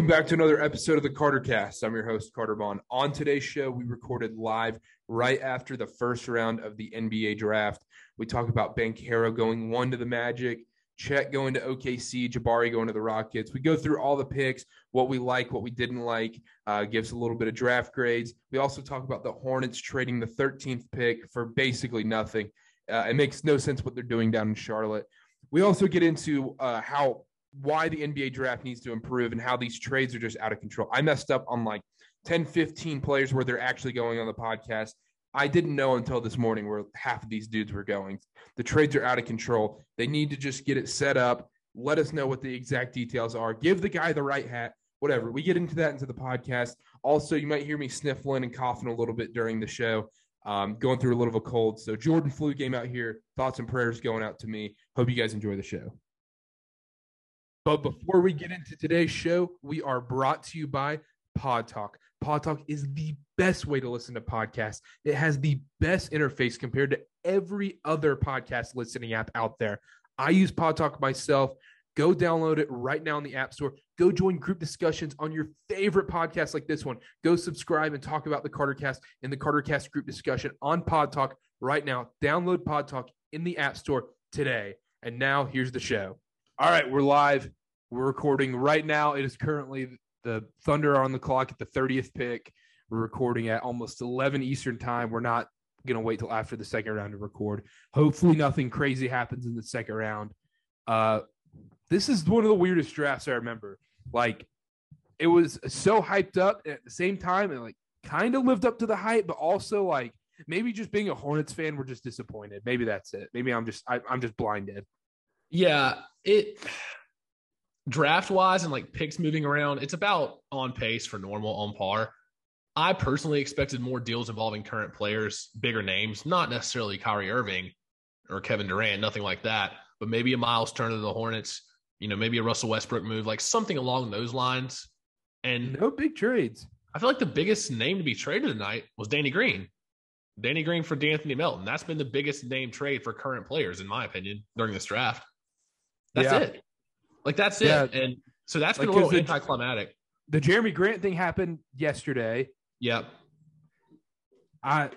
[0.00, 1.82] welcome back to another episode of the Carter Cast.
[1.82, 2.80] I'm your host, Carter Bond.
[2.90, 4.78] On today's show, we recorded live
[5.08, 7.84] right after the first round of the NBA draft.
[8.16, 10.60] We talk about Banchero going one to the Magic,
[10.96, 13.52] Chet going to OKC, Jabari going to the Rockets.
[13.52, 17.10] We go through all the picks, what we like, what we didn't like, uh, gives
[17.10, 18.32] a little bit of draft grades.
[18.52, 22.48] We also talk about the Hornets trading the 13th pick for basically nothing.
[22.90, 25.04] Uh, it makes no sense what they're doing down in Charlotte.
[25.50, 29.56] We also get into uh, how why the NBA draft needs to improve and how
[29.56, 30.88] these trades are just out of control.
[30.92, 31.82] I messed up on like
[32.24, 34.92] 10, 15 players where they're actually going on the podcast.
[35.32, 38.18] I didn't know until this morning where half of these dudes were going.
[38.56, 39.80] The trades are out of control.
[39.96, 41.48] They need to just get it set up.
[41.74, 43.54] Let us know what the exact details are.
[43.54, 45.30] Give the guy the right hat, whatever.
[45.30, 46.74] We get into that into the podcast.
[47.02, 50.10] Also, you might hear me sniffling and coughing a little bit during the show,
[50.46, 51.78] um, going through a little of a cold.
[51.78, 53.20] So, Jordan flu game out here.
[53.36, 54.74] Thoughts and prayers going out to me.
[54.96, 55.92] Hope you guys enjoy the show.
[57.64, 61.00] But before we get into today's show, we are brought to you by
[61.34, 61.98] Pod Talk.
[62.22, 64.80] Pod Talk is the best way to listen to podcasts.
[65.04, 69.80] It has the best interface compared to every other podcast listening app out there.
[70.16, 71.52] I use Pod Talk myself.
[71.96, 73.74] Go download it right now in the App Store.
[73.98, 76.96] Go join group discussions on your favorite podcasts like this one.
[77.24, 80.82] Go subscribe and talk about the Carter Cast in the Carter Cast group discussion on
[80.82, 82.08] Pod Talk right now.
[82.22, 84.76] Download Pod Talk in the App Store today.
[85.02, 86.16] And now here's the show.
[86.60, 87.48] All right, we're live.
[87.88, 89.14] We're recording right now.
[89.14, 92.52] It is currently the Thunder are on the clock at the 30th pick.
[92.90, 95.08] We're recording at almost 11 Eastern time.
[95.08, 95.48] We're not
[95.86, 97.64] going to wait till after the second round to record.
[97.94, 100.32] Hopefully, nothing crazy happens in the second round.
[100.86, 101.20] Uh,
[101.88, 103.78] this is one of the weirdest drafts I remember.
[104.12, 104.46] Like,
[105.18, 108.80] it was so hyped up at the same time, and like kind of lived up
[108.80, 110.12] to the hype, but also like
[110.46, 112.60] maybe just being a Hornets fan, we're just disappointed.
[112.66, 113.30] Maybe that's it.
[113.32, 114.84] Maybe I'm just I, I'm just blinded.
[115.50, 116.58] Yeah, it
[117.88, 122.12] draft wise and like picks moving around, it's about on pace for normal on par.
[122.76, 127.70] I personally expected more deals involving current players, bigger names, not necessarily Kyrie Irving
[128.28, 131.62] or Kevin Durant, nothing like that, but maybe a Miles Turner to the Hornets,
[131.98, 134.88] you know, maybe a Russell Westbrook move, like something along those lines.
[135.42, 136.66] And no big trades.
[136.94, 139.68] I feel like the biggest name to be traded tonight was Danny Green.
[140.40, 141.64] Danny Green for De'Anthony Melton.
[141.64, 145.22] That's been the biggest name trade for current players, in my opinion, during this draft.
[146.14, 146.38] That's yeah.
[146.38, 146.62] it.
[147.24, 147.84] Like that's yeah.
[147.84, 147.94] it.
[147.94, 148.16] And
[148.46, 149.94] so that's been a little anticlimactic.
[150.28, 152.48] The Jerami Grant thing happened yesterday.
[152.80, 153.06] Yep.
[154.62, 154.90] I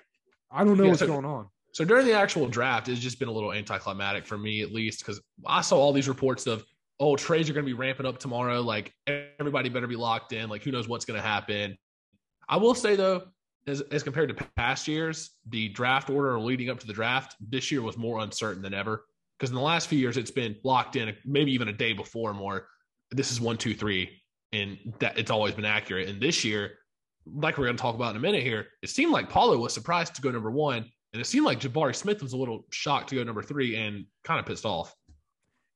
[0.51, 1.47] I don't know yeah, what's so, going on.
[1.71, 4.99] So during the actual draft, it's just been a little anticlimactic for me, at least,
[4.99, 6.63] because I saw all these reports of,
[6.99, 8.61] oh, trades are going to be ramping up tomorrow.
[8.61, 10.49] Like everybody better be locked in.
[10.49, 11.75] Like who knows what's going to happen.
[12.47, 13.23] I will say though,
[13.65, 17.71] as, as compared to past years, the draft order leading up to the draft this
[17.71, 19.05] year was more uncertain than ever.
[19.43, 22.33] Because in the last few years, it's been locked in, maybe even a day before
[22.33, 22.69] more.
[23.11, 24.21] This is one, two, three,
[24.53, 26.07] and that it's always been accurate.
[26.07, 26.77] And this year,
[27.25, 29.73] like we're going to talk about in a minute here, it seemed like Paolo was
[29.73, 33.09] surprised to go number one, and it seemed like Jabari Smith was a little shocked
[33.09, 34.95] to go number three and kind of pissed off.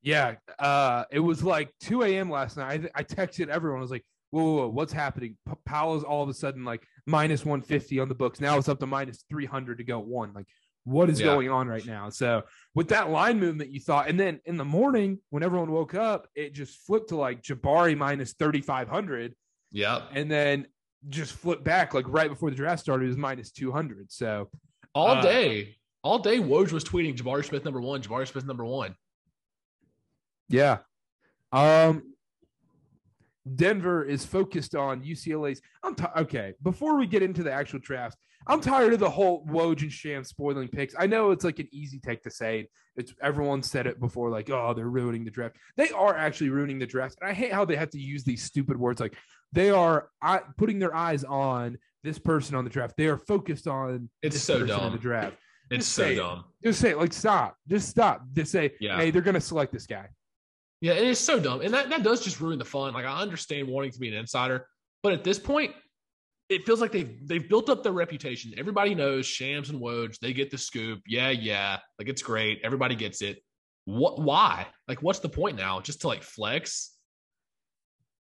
[0.02, 2.32] Yeah, uh, it was like 2 a.m.
[2.32, 2.90] last night.
[2.96, 3.80] I, I texted everyone.
[3.80, 5.36] I was like, whoa, whoa, whoa, what's happening?
[5.46, 8.40] P- Paolo's all of a sudden like minus 150 on the books.
[8.40, 10.32] Now it's up to minus 300 to go one.
[10.34, 10.46] Like,
[10.88, 11.26] what is yeah.
[11.26, 12.10] going on right now?
[12.10, 12.44] So
[12.74, 16.28] with that line movement, you thought, and then in the morning when everyone woke up,
[16.34, 19.36] it just flipped to like Jabari minus thirty five hundred.
[19.72, 20.68] Yeah, and then
[21.10, 24.12] just flipped back like right before the draft started, it was minus two hundred.
[24.12, 24.50] So
[24.96, 28.66] all uh, day, all day, Woj was tweeting Jabari Smith number one, Jabari Smith number
[28.66, 28.96] one.
[30.48, 30.78] Yeah.
[31.52, 32.14] Um,
[33.56, 35.62] Denver is focused on UCLA's.
[35.84, 36.54] I'm t- okay.
[36.64, 40.24] Before we get into the actual draft, I'm tired of the whole Woj and Sham
[40.24, 40.96] spoiling picks.
[40.98, 42.70] I know it's like an easy take to say.
[42.96, 45.58] It's everyone said it before, like, oh, they're ruining the draft.
[45.76, 48.44] They are actually ruining the draft, and I hate how they have to use these
[48.44, 49.16] stupid words like
[49.52, 52.96] they are I, putting their eyes on this person on the draft.
[52.98, 55.36] They are focused on it's so dumb the draft.
[55.70, 56.46] It's just so dumb.
[56.62, 56.70] It.
[56.70, 56.98] Just say it.
[56.98, 57.58] like stop.
[57.68, 58.24] Just stop.
[58.34, 58.98] Just say, yeah.
[58.98, 60.08] hey, they're gonna select this guy.
[60.82, 61.62] Yeah, it is so dumb.
[61.62, 62.94] And that, that does just ruin the fun.
[62.94, 64.68] Like I understand wanting to be an insider,
[65.02, 65.74] but at this point,
[66.50, 68.54] it feels like they've they've built up their reputation.
[68.58, 71.02] Everybody knows Shams and Woj, they get the scoop.
[71.06, 71.78] Yeah, yeah.
[72.00, 72.62] Like it's great.
[72.64, 73.44] Everybody gets it.
[73.86, 74.68] What why?
[74.88, 75.82] Like what's the point now?
[75.82, 76.94] Just to like flex?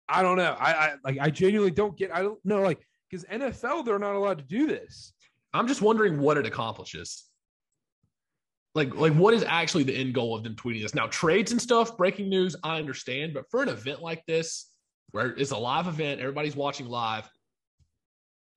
[0.09, 0.57] I don't know.
[0.59, 2.79] I, I like I genuinely don't get I don't know like
[3.11, 5.13] because NFL they're not allowed to do this.
[5.53, 7.25] I'm just wondering what it accomplishes.
[8.77, 10.95] Like, like what is actually the end goal of them tweeting this?
[10.95, 14.71] Now, trades and stuff, breaking news, I understand, but for an event like this,
[15.13, 17.27] where it's a live event, everybody's watching live,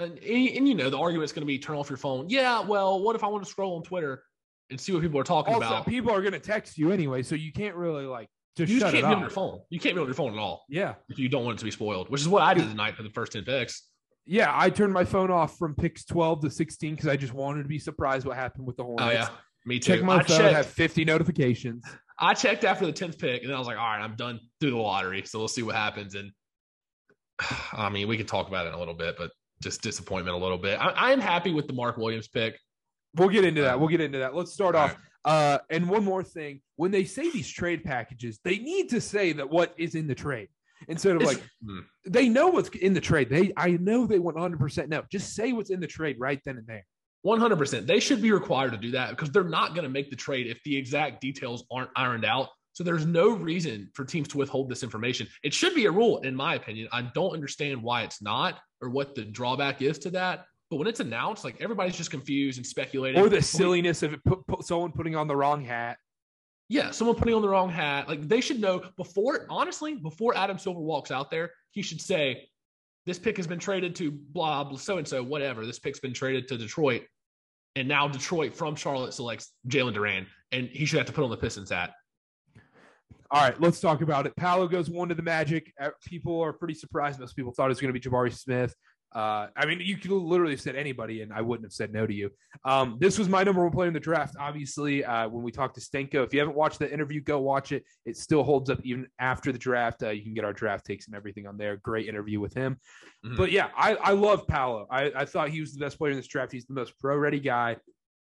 [0.01, 2.29] and, and, and you know the argument's going to be turn off your phone.
[2.29, 4.23] Yeah, well, what if I want to scroll on Twitter
[4.69, 5.85] and see what people are talking also, about?
[5.85, 8.27] People are going to text you anyway, so you can't really like
[8.57, 9.61] Just you just can't be on your phone.
[9.69, 10.95] You can't be on your phone at all Yeah.
[11.07, 13.03] if you don't want it to be spoiled, which is what I did tonight for
[13.03, 13.83] the first 10 picks.
[14.25, 17.63] Yeah, I turned my phone off from picks 12 to 16 because I just wanted
[17.63, 19.07] to be surprised what happened with the Hornets.
[19.07, 19.29] Oh, yeah.
[19.65, 19.93] Me too.
[19.95, 21.83] Check my I phone, checked, have 50 notifications.
[22.19, 24.39] I checked after the 10th pick, and then I was like, all right, I'm done
[24.59, 25.23] through the lottery.
[25.25, 26.15] So we'll see what happens.
[26.15, 26.31] And
[27.73, 30.39] I mean, we can talk about it in a little bit, but just disappointment a
[30.39, 30.79] little bit.
[30.79, 32.57] I, I am happy with the Mark Williams pick.
[33.15, 33.75] We'll get into that.
[33.75, 34.35] Um, We'll get into that.
[34.35, 34.97] Let's start all off.
[35.25, 39.33] Uh, and one more thing: when they say these trade packages, they need to say
[39.33, 40.47] that what is in the trade
[40.87, 41.79] instead of It's- like Hmm.
[42.07, 43.29] they know what's in the trade.
[43.29, 45.03] They I know they want 100 percent no.
[45.11, 46.85] Just say what's in the trade right then and there.
[47.25, 47.85] 100%.
[47.85, 50.47] They should be required to do that because they're not going to make the trade
[50.47, 52.49] if the exact details aren't ironed out.
[52.73, 55.27] So there's no reason for teams to withhold this information.
[55.43, 56.87] It should be a rule, in my opinion.
[56.93, 60.45] I don't understand why it's not or what the drawback is to that.
[60.69, 63.19] But when it's announced, like everybody's just confused and speculating.
[63.21, 65.97] Or the silliness of it, put, put someone putting on the wrong hat.
[66.69, 68.07] Yeah, someone putting on the wrong hat.
[68.07, 72.48] Like they should know before, honestly, before Adam Silver walks out there, he should say,
[73.09, 75.65] This pick has been traded to blah, so and so, whatever.
[75.65, 77.05] This pick's been traded to Detroit.
[77.75, 80.27] And now Detroit from Charlotte selects Jalen Duren.
[80.51, 81.93] And he should have to put on the Pistons hat.
[83.31, 84.35] All right, let's talk about it.
[84.35, 85.73] Paolo goes one to the Magic.
[85.81, 87.19] Uh, People are pretty surprised.
[87.19, 88.75] Most people thought it was going to be Jabari Smith.
[89.13, 92.05] Uh, I mean, you could literally have said anybody, and I wouldn't have said no
[92.05, 92.29] to you.
[92.63, 94.35] Um, this was my number one player in the draft.
[94.39, 97.71] Obviously, uh, when we talked to Stenko, if you haven't watched the interview, go watch
[97.71, 97.83] it.
[98.05, 100.03] It still holds up even after the draft.
[100.03, 101.77] Uh, you can get our draft takes and everything on there.
[101.77, 102.77] Great interview with him.
[103.25, 103.35] Mhm.
[103.35, 104.85] But yeah, I, I love Paolo.
[104.91, 106.51] I, I thought he was the best player in this draft.
[106.51, 107.77] He's the most pro ready guy.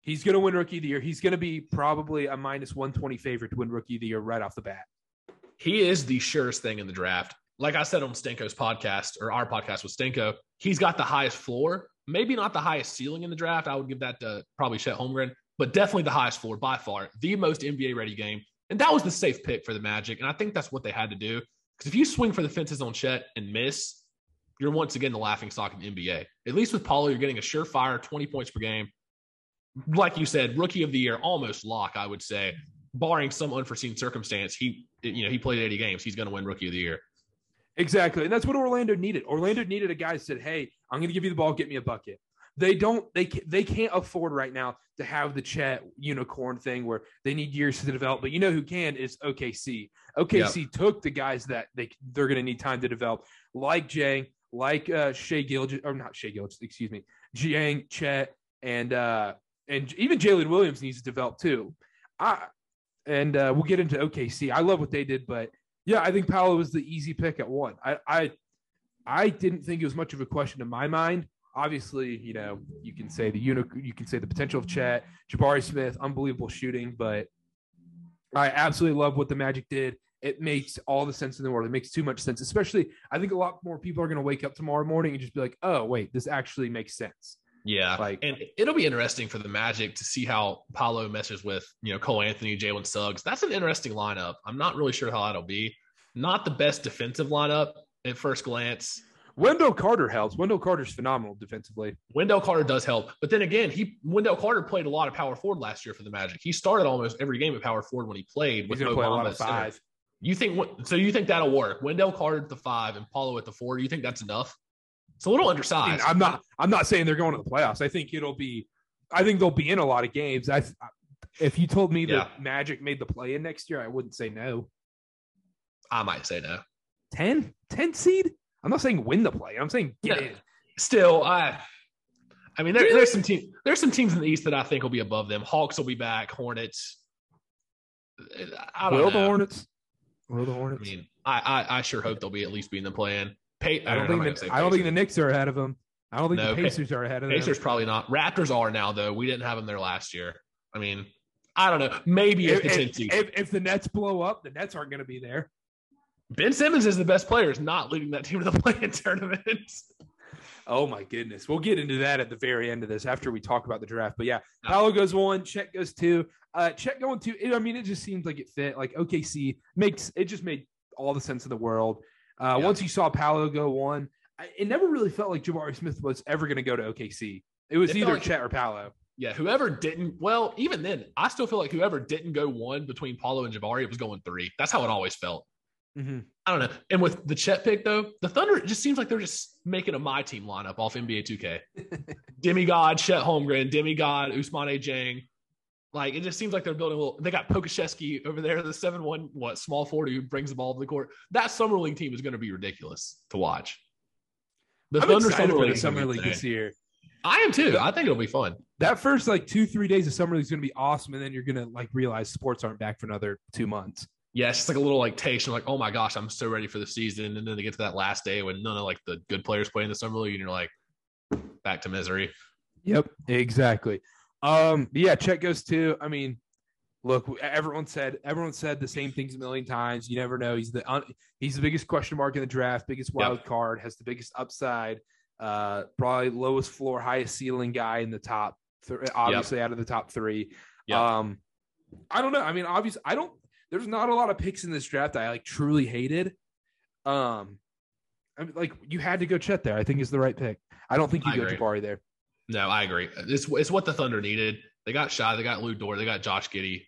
[0.00, 0.98] He's going to win Rookie of the Year.
[1.00, 4.18] He's going to be probably a minus 120 favorite to win Rookie of the Year
[4.18, 4.82] right off the bat.
[5.58, 7.36] He is the surest thing in the draft.
[7.58, 11.36] Like I said on Stenko's podcast or our podcast with Stenko, he's got the highest
[11.36, 13.68] floor, maybe not the highest ceiling in the draft.
[13.68, 17.08] I would give that to probably Chet Holmgren, but definitely the highest floor by far,
[17.20, 18.40] the most NBA ready game.
[18.70, 20.18] And that was the safe pick for the Magic.
[20.20, 21.40] And I think that's what they had to do.
[21.76, 24.02] Because if you swing for the fences on Chet and miss,
[24.60, 26.24] you're once again the laughing stock of the NBA.
[26.46, 28.88] At least with Paolo, you're getting a surefire 20 points per game.
[29.88, 32.54] Like you said, rookie of the year, almost lock, I would say.
[32.94, 36.04] Barring some unforeseen circumstance, he you know he played 80 games.
[36.04, 37.00] He's going to win rookie of the year.
[37.76, 38.24] Exactly.
[38.24, 39.24] And that's what Orlando needed.
[39.24, 41.68] Orlando needed a guy who said, Hey, I'm going to give you the ball, get
[41.68, 42.18] me a bucket.
[42.58, 47.02] They don't, they, they can't afford right now to have the Chet unicorn thing where
[47.24, 48.20] they need years to develop.
[48.20, 49.88] But you know who can is OKC.
[50.18, 53.24] OKC took the guys that they, they're going to need time to develop,
[53.54, 57.04] like Dieng, like uh, Shai Gilgeous, or not Shai Gilgeous, excuse me,
[57.34, 59.32] Dieng, Chet, and, uh,
[59.68, 61.74] and even Jalen Williams needs to develop too.
[62.18, 62.42] I,
[63.06, 64.52] and uh, we'll get into OKC.
[64.52, 65.50] I love what they did, but
[65.84, 67.74] yeah, I think Paolo was the easy pick at one.
[67.84, 68.30] I, I,
[69.06, 71.26] I didn't think it was much of a question in my mind.
[71.54, 75.04] Obviously, you know, you can say the uni- you can say the potential of Chet,
[75.30, 77.26] Jabari Smith, unbelievable shooting, but
[78.34, 79.96] I absolutely love what the Magic did.
[80.22, 81.66] It makes all the sense in the world.
[81.66, 84.22] It makes too much sense, especially I think a lot more people are going to
[84.22, 87.96] wake up tomorrow morning and just be like, "Oh, wait, this actually makes sense." Yeah,
[87.96, 91.92] Like- and it'll be interesting for the Magic to see how Paolo messes with you
[91.92, 93.22] know Cole Anthony, Jalen Suggs.
[93.22, 94.34] That's an interesting lineup.
[94.46, 95.74] I'm not really sure how that'll be.
[96.14, 97.72] Not the best defensive lineup
[98.04, 99.00] at first glance.
[99.36, 100.36] Wendell Carter helps.
[100.36, 101.96] Wendell Carter's phenomenal defensively.
[102.12, 105.34] Wendell Carter does help, but then again, he Wendell Carter played a lot of power
[105.34, 106.38] forward last year for the Magic.
[106.42, 108.94] He started almost every game at power forward when he played He's with to Mo
[108.94, 109.50] play a lot of at center.
[109.50, 109.80] five.
[110.20, 110.96] You think so?
[110.96, 111.80] You think that'll work?
[111.82, 113.76] Wendell Carter at the five and Paolo at the four.
[113.78, 114.54] Do you think that's enough?
[115.22, 116.02] It's a little undersized.
[116.04, 116.42] I'm not.
[116.58, 117.80] I'm not saying they're going to the playoffs.
[117.80, 118.66] I think it'll be.
[119.12, 120.48] I think they'll be in a lot of games.
[120.50, 120.64] I.
[121.38, 124.30] If you told me that Magic made the play in next year, I wouldn't say
[124.30, 124.68] no.
[125.92, 126.58] I might say no.
[127.12, 127.54] 10?
[127.70, 128.32] 10 seed?
[128.64, 129.58] I'm not saying win the play.
[129.60, 130.26] I'm saying get Yeah.
[130.30, 130.34] in.
[130.76, 131.56] Still, I.
[132.58, 132.96] I mean, there, Really?
[132.96, 133.44] there's some teams.
[133.64, 135.42] there's some teams in the East that I think will be above them.
[135.42, 136.32] Hawks will be back.
[136.32, 136.98] Hornets.
[138.74, 139.20] I don't Will know.
[139.20, 139.66] the Hornets?
[140.28, 140.82] Will the Hornets?
[140.82, 143.36] I mean, I, I I sure hope they'll be at least be in the plan.
[143.62, 144.38] Pay, I don't think.
[144.38, 145.76] The, I don't think the Knicks are ahead of them.
[146.10, 147.38] I don't think No, the Pa- Pacers are ahead of them.
[147.38, 148.08] Pacers probably not.
[148.08, 149.12] Raptors are now though.
[149.12, 150.34] We didn't have them there last year.
[150.74, 151.06] I mean,
[151.54, 151.98] I don't know.
[152.04, 155.06] Maybe If, if, the if, if, the Nets blow up, the Nets aren't going to
[155.06, 155.50] be there.
[156.30, 157.50] Ben Simmons is the best player.
[157.50, 159.72] Is not leading that team to the play-in tournament.
[160.66, 161.48] Oh my goodness.
[161.48, 163.86] We'll get into that at the very end of this after we talk about the
[163.86, 164.16] draft.
[164.16, 164.40] But yeah.
[164.64, 166.26] Paolo goes one, Chet goes two.
[166.54, 167.34] Uh Chet going two.
[167.40, 168.76] It, I mean, it just seems like it fit.
[168.76, 170.66] Like OKC makes it just made
[170.96, 172.02] all the sense in the world.
[172.40, 172.64] Uh Yeah.
[172.64, 174.08] once you saw Paolo go one,
[174.58, 177.42] it never really felt like Jabari Smith was ever going to go to OKC.
[177.70, 178.92] It was It either like- Chet or Paolo.
[179.18, 183.16] Yeah, whoever didn't, well, even then, I still feel like whoever didn't go one between
[183.18, 184.50] Paolo and Jabari, it was going three.
[184.58, 185.46] That's how it always felt.
[185.98, 186.20] Mm-hmm.
[186.46, 186.76] I don't know.
[186.90, 189.94] And with the Chet pick, though, the Thunder, it just seems like they're just making
[189.94, 191.60] a my team lineup off NBA 2K.
[192.40, 195.28] Demigod, Chet Holmgren, Demigod, Ousmane Dieng.
[195.94, 197.18] Like it just seems like they're building a little.
[197.20, 200.72] They got Pokusevski over there, the seven one what small forty who brings the ball
[200.72, 201.10] to the court.
[201.32, 203.78] That summer league team is going to be ridiculous to watch.
[204.90, 206.72] The I'm Thunder excited for the summer league this year.
[207.24, 207.76] I am too.
[207.78, 208.56] I think it'll be fun.
[208.78, 211.22] That first like two three days of summer league is going to be awesome, and
[211.22, 214.06] then you're going to like realize sports aren't back for another two months.
[214.32, 215.46] Yeah, it's just like a little like taste.
[215.46, 217.72] You're like, oh my gosh, I'm so ready for the season, and then they get
[217.72, 220.18] to that last day when none of like the good players play in the summer
[220.18, 220.70] league, and you're like,
[221.64, 222.30] back to misery.
[222.84, 224.00] Yep, exactly.
[224.42, 225.96] Um, yeah, Chet goes too.
[226.00, 226.38] I mean,
[227.04, 230.08] look, everyone said everyone said the same things a million times.
[230.08, 230.56] You never know.
[230.56, 231.04] He's the
[231.40, 233.46] he's the biggest question mark in the draft, biggest wild yep.
[233.46, 235.00] card, has the biggest upside,
[235.40, 238.56] uh, probably lowest floor, highest ceiling guy in the top.
[238.86, 239.66] Th- obviously, yep.
[239.66, 240.52] out of the top three.
[240.86, 240.98] Yep.
[240.98, 241.38] Um,
[242.10, 242.42] I don't know.
[242.42, 243.32] I mean, obviously, I don't.
[243.70, 246.34] There's not a lot of picks in this draft I like truly hated.
[247.04, 247.58] Um,
[248.38, 249.76] I mean, like you had to go Chet there.
[249.76, 250.58] I think is the right pick.
[250.90, 251.56] I don't think you I go agree.
[251.56, 252.00] Jabari there.
[252.48, 253.08] No, I agree.
[253.28, 254.58] It's it's what the Thunder needed.
[254.84, 256.86] They got Shai, they got Lu Dort, they got Josh Giddey.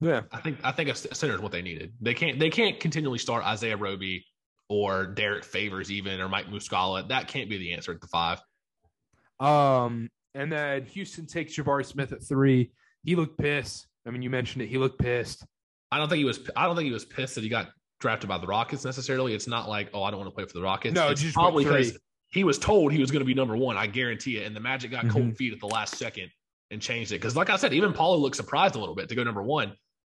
[0.00, 1.92] Yeah, I think I think a center is what they needed.
[2.00, 4.24] They can't they can't continually start Isaiah Roby
[4.68, 7.08] or Derrick Favors even or Mike Muscala.
[7.08, 8.40] That can't be the answer at the five.
[9.40, 12.72] Um, and then Houston takes Jabari Smith at three.
[13.04, 13.86] He looked pissed.
[14.06, 14.68] I mean, you mentioned it.
[14.68, 15.44] He looked pissed.
[15.90, 16.40] I don't think he was.
[16.56, 17.70] I don't think he was pissed that he got
[18.00, 19.34] drafted by the Rockets necessarily.
[19.34, 20.94] It's not like, oh, I don't want to play for the Rockets.
[20.94, 21.96] No, it's just probably because
[22.34, 23.76] he was told he was going to be number one.
[23.76, 24.46] I guarantee it.
[24.46, 25.12] And the Magic got mm-hmm.
[25.12, 26.30] cold feet at the last second
[26.72, 27.20] and changed it.
[27.20, 29.72] Because, like I said, even Paulie looked surprised a little bit to go number one.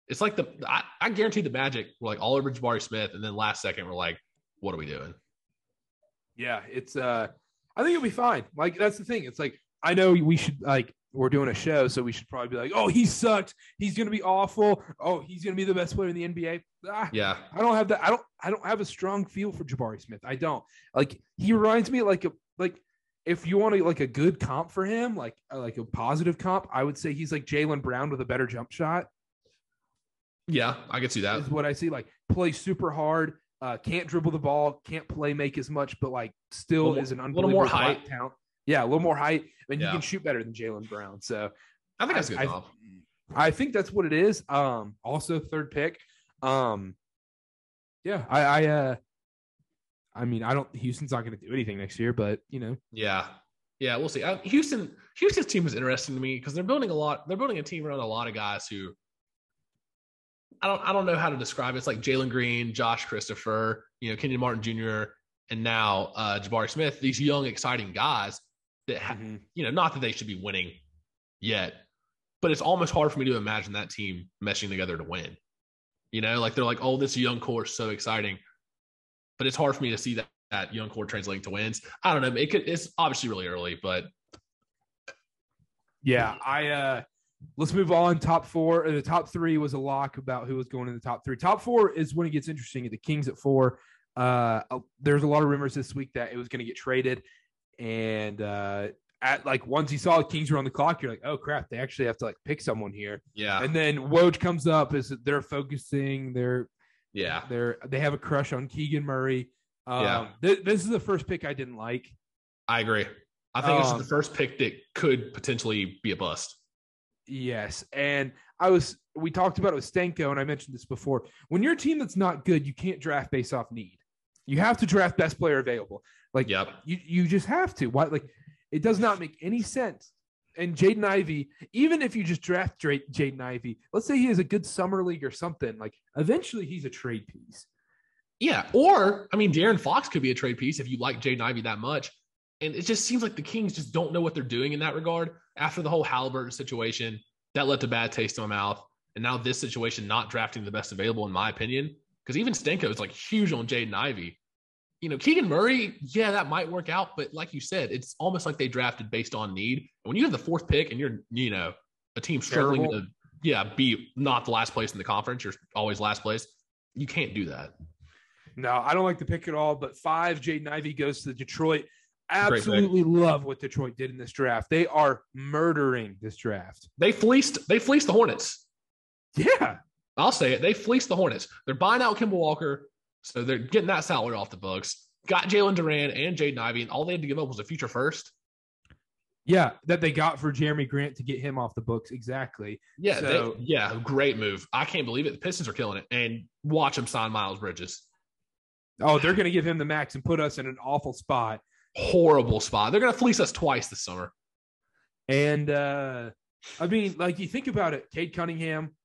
[0.07, 3.23] It's like the I, I guarantee the Magic were like all over Jabari Smith, and
[3.23, 4.17] then last second we're like,
[4.61, 5.13] what are we doing?
[6.35, 7.27] Yeah, it's uh
[7.75, 8.45] I think it'll be fine.
[8.55, 9.25] Like that's the thing.
[9.25, 12.49] It's like I know we should like we're doing a show, so we should probably
[12.49, 13.55] be like, "Oh, he sucked.
[13.79, 14.83] He's going to be awful.
[14.99, 17.75] Oh, he's going to be the best player in the NBA." Ah, yeah, I don't
[17.75, 18.03] have that.
[18.03, 18.21] I don't.
[18.41, 20.21] I don't have a strong feel for Jabari Smith.
[20.23, 21.19] I don't like.
[21.37, 22.79] He reminds me like a like
[23.25, 26.37] if you want to like a good comp for him, like uh, like a positive
[26.37, 29.07] comp, I would say he's like Jaylen Brown with a better jump shot.
[30.47, 31.39] Yeah, I can see that.
[31.39, 31.89] Is what I see.
[31.89, 36.11] Like play super hard, uh, can't dribble the ball, can't play make as much, but
[36.11, 38.33] like still is an unbelievable little more height talent.
[38.67, 39.87] Yeah, a little more height, and yeah.
[39.87, 41.21] you can shoot better than Jaylen Brown.
[41.21, 41.49] So
[41.99, 42.63] I think that's I, good.
[43.33, 44.43] I, I, think that's what it is.
[44.49, 45.97] Um, also third pick.
[46.43, 46.95] Um,
[48.03, 48.95] yeah, I, I, uh,
[50.13, 50.73] I mean, I don't.
[50.75, 52.75] Houston's not going to do anything next year, but you know.
[52.91, 53.25] Yeah,
[53.79, 54.23] yeah, we'll see.
[54.23, 57.27] Uh, Houston, Houston's team is interesting to me because they're building a lot.
[57.27, 58.93] They're building a team around a lot of guys who.
[60.61, 60.81] I don't.
[60.81, 61.77] I don't know how to describe it.
[61.77, 65.11] It's like Jalen Green, Josh Christopher, you know, Kenyon Martin Jr.,
[65.51, 66.99] and now uh, Jabari Smith.
[66.99, 68.41] These young, exciting guys
[68.87, 69.37] that ha- mm-hmm.
[69.53, 70.71] you know, not that they should be winning
[71.39, 71.73] yet,
[72.41, 75.35] but it's almost hard for me to imagine that team meshing together to win.
[76.11, 78.37] You know, like they're like, oh, this young core is so exciting,
[79.37, 81.81] but it's hard for me to see that that young core translating to wins.
[82.03, 82.39] I don't know.
[82.39, 84.05] It could, it's obviously really early, but
[86.03, 87.01] yeah, I uh
[87.57, 88.19] let's move on.
[88.19, 91.01] Top four, uh, the top three was a lock about who was going in the
[91.01, 91.35] top three.
[91.35, 92.89] Top four is when it gets interesting.
[92.89, 93.79] The Kings at four.
[94.15, 94.61] Uh,
[94.99, 97.21] there's a lot of rumors this week that it was going to get traded.
[97.79, 98.87] And uh,
[99.21, 101.69] at like once he saw the Kings were on the clock, you're like, oh crap,
[101.69, 103.21] they actually have to like pick someone here.
[103.33, 103.63] Yeah.
[103.63, 106.33] And then Woj comes up is they're focusing.
[106.33, 106.67] They're
[107.13, 107.43] yeah.
[107.49, 109.49] They're they have a crush on Keegan Murray.
[109.85, 110.27] Um, yeah.
[110.41, 112.07] Th- this is the first pick I didn't like.
[112.67, 113.05] I agree.
[113.55, 116.55] I think um, this is the first pick that could potentially be a bust.
[117.25, 121.25] Yes, and I was we talked about it with Stenko, and I mentioned this before.
[121.49, 123.97] When you're a team that's not good, you can't draft based off need.
[124.45, 126.03] You have to draft best player available.
[126.37, 126.69] Like, yep.
[126.85, 127.87] you you just have to.
[127.87, 128.03] Why?
[128.03, 128.29] Like,
[128.71, 130.11] it does not make any sense.
[130.55, 134.43] And Jaden Ivey, even if you just draft Jaden Ivey, let's say he has a
[134.43, 137.65] good summer league or something, like eventually he's a trade piece.
[138.39, 141.41] Yeah, or I mean, De'Aaron Fox could be a trade piece if you like Jaden
[141.41, 142.11] Ivey that much.
[142.61, 144.93] And it just seems like the Kings just don't know what they're doing in that
[144.93, 145.37] regard.
[145.55, 147.19] After the whole Halliburton situation,
[147.55, 148.79] that left a bad taste in my mouth.
[149.15, 152.91] And now this situation, not drafting the best available, in my opinion, because even Stenko
[152.91, 154.36] is like huge on Jaden Ivey.
[155.01, 158.45] You know, Keegan Murray, yeah, that might work out, but like you said, it's almost
[158.45, 159.77] like they drafted based on need.
[159.77, 161.73] And when you have the fourth pick and you're, you know,
[162.15, 163.01] a team struggling Terrible.
[163.01, 163.07] to,
[163.43, 166.47] yeah, be not the last place in the conference, you're always last place.
[166.95, 167.73] You can't do that.
[168.55, 169.75] No, I don't like the pick at all.
[169.75, 171.85] But five, Jaden Ivey goes to the Detroit.
[172.29, 174.69] Absolutely love what Detroit did in this draft.
[174.71, 176.89] They are murdering this draft.
[176.97, 177.67] They fleeced.
[177.69, 178.65] They fleeced the Hornets.
[179.37, 179.77] Yeah,
[180.17, 180.61] I'll say it.
[180.63, 181.47] They fleeced the Hornets.
[181.65, 182.89] They're buying out Kemba Walker,
[183.31, 185.07] so they're getting that salary off the books.
[185.27, 187.63] Got Jalen Duren and Jaden Ivey, and all they had to give up was a
[187.63, 188.31] future first.
[189.45, 192.11] Yeah, that they got for Jerami Grant to get him off the books.
[192.11, 192.79] Exactly.
[192.97, 194.67] Yeah, so, they, yeah, great move.
[194.73, 195.31] I can't believe it.
[195.31, 198.03] The Pistons are killing it, and watch them sign Miles Bridges.
[199.01, 201.61] Oh, they're going to give him the max and put us in an awful spot.
[201.95, 202.91] Horrible spot.
[202.91, 204.31] They're going to fleece us twice this summer.
[205.27, 206.31] And uh
[206.79, 208.95] I mean, like you think about it, Cade Cunningham,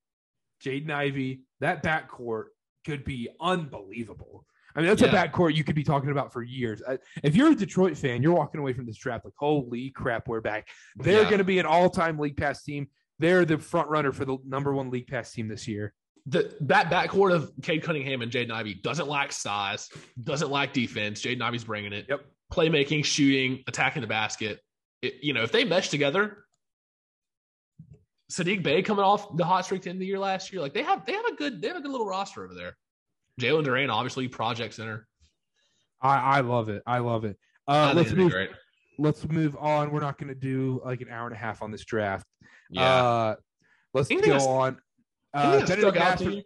[0.65, 2.47] Jaden Ivey, that backcourt
[2.85, 4.45] could be unbelievable.
[4.75, 5.09] I mean, that's Yeah.
[5.09, 6.81] a backcourt you could be talking about for years.
[6.87, 10.29] Uh, if you're a Detroit fan, you're walking away from this draft like, holy crap,
[10.29, 10.69] we're back.
[10.97, 11.29] They're Yeah.
[11.29, 12.89] going to be an all-time league pass team.
[13.19, 15.95] They're the front runner for the number one league pass team this year.
[16.25, 19.89] the that backcourt of Cade Cunningham and Jaden Ivey doesn't lack size,
[20.23, 21.21] doesn't lack defense.
[21.21, 22.07] Jaden Ivey's bringing it.
[22.09, 22.25] Yep.
[22.53, 24.61] Playmaking, shooting, attacking the basket.
[25.03, 26.45] It, you know, if they mesh together,
[28.33, 30.83] Saddiq Bey coming off the hot streak to end the year last year, like they
[30.83, 32.77] have they have a good they have a good little roster over there.
[33.41, 35.07] Jalen Duren, obviously, project center.
[36.01, 36.83] I, I love it.
[36.87, 37.39] I love it.
[37.69, 38.35] Uh, let's move.
[38.99, 39.91] Let's move on.
[39.91, 42.27] We're not going to do like an hour and a half on this draft.
[42.71, 42.83] Yeah.
[42.83, 43.35] Uh,
[43.95, 44.79] let's Anything go on.
[45.35, 46.43] Uh, Bennedict, stuck out to Mathurin.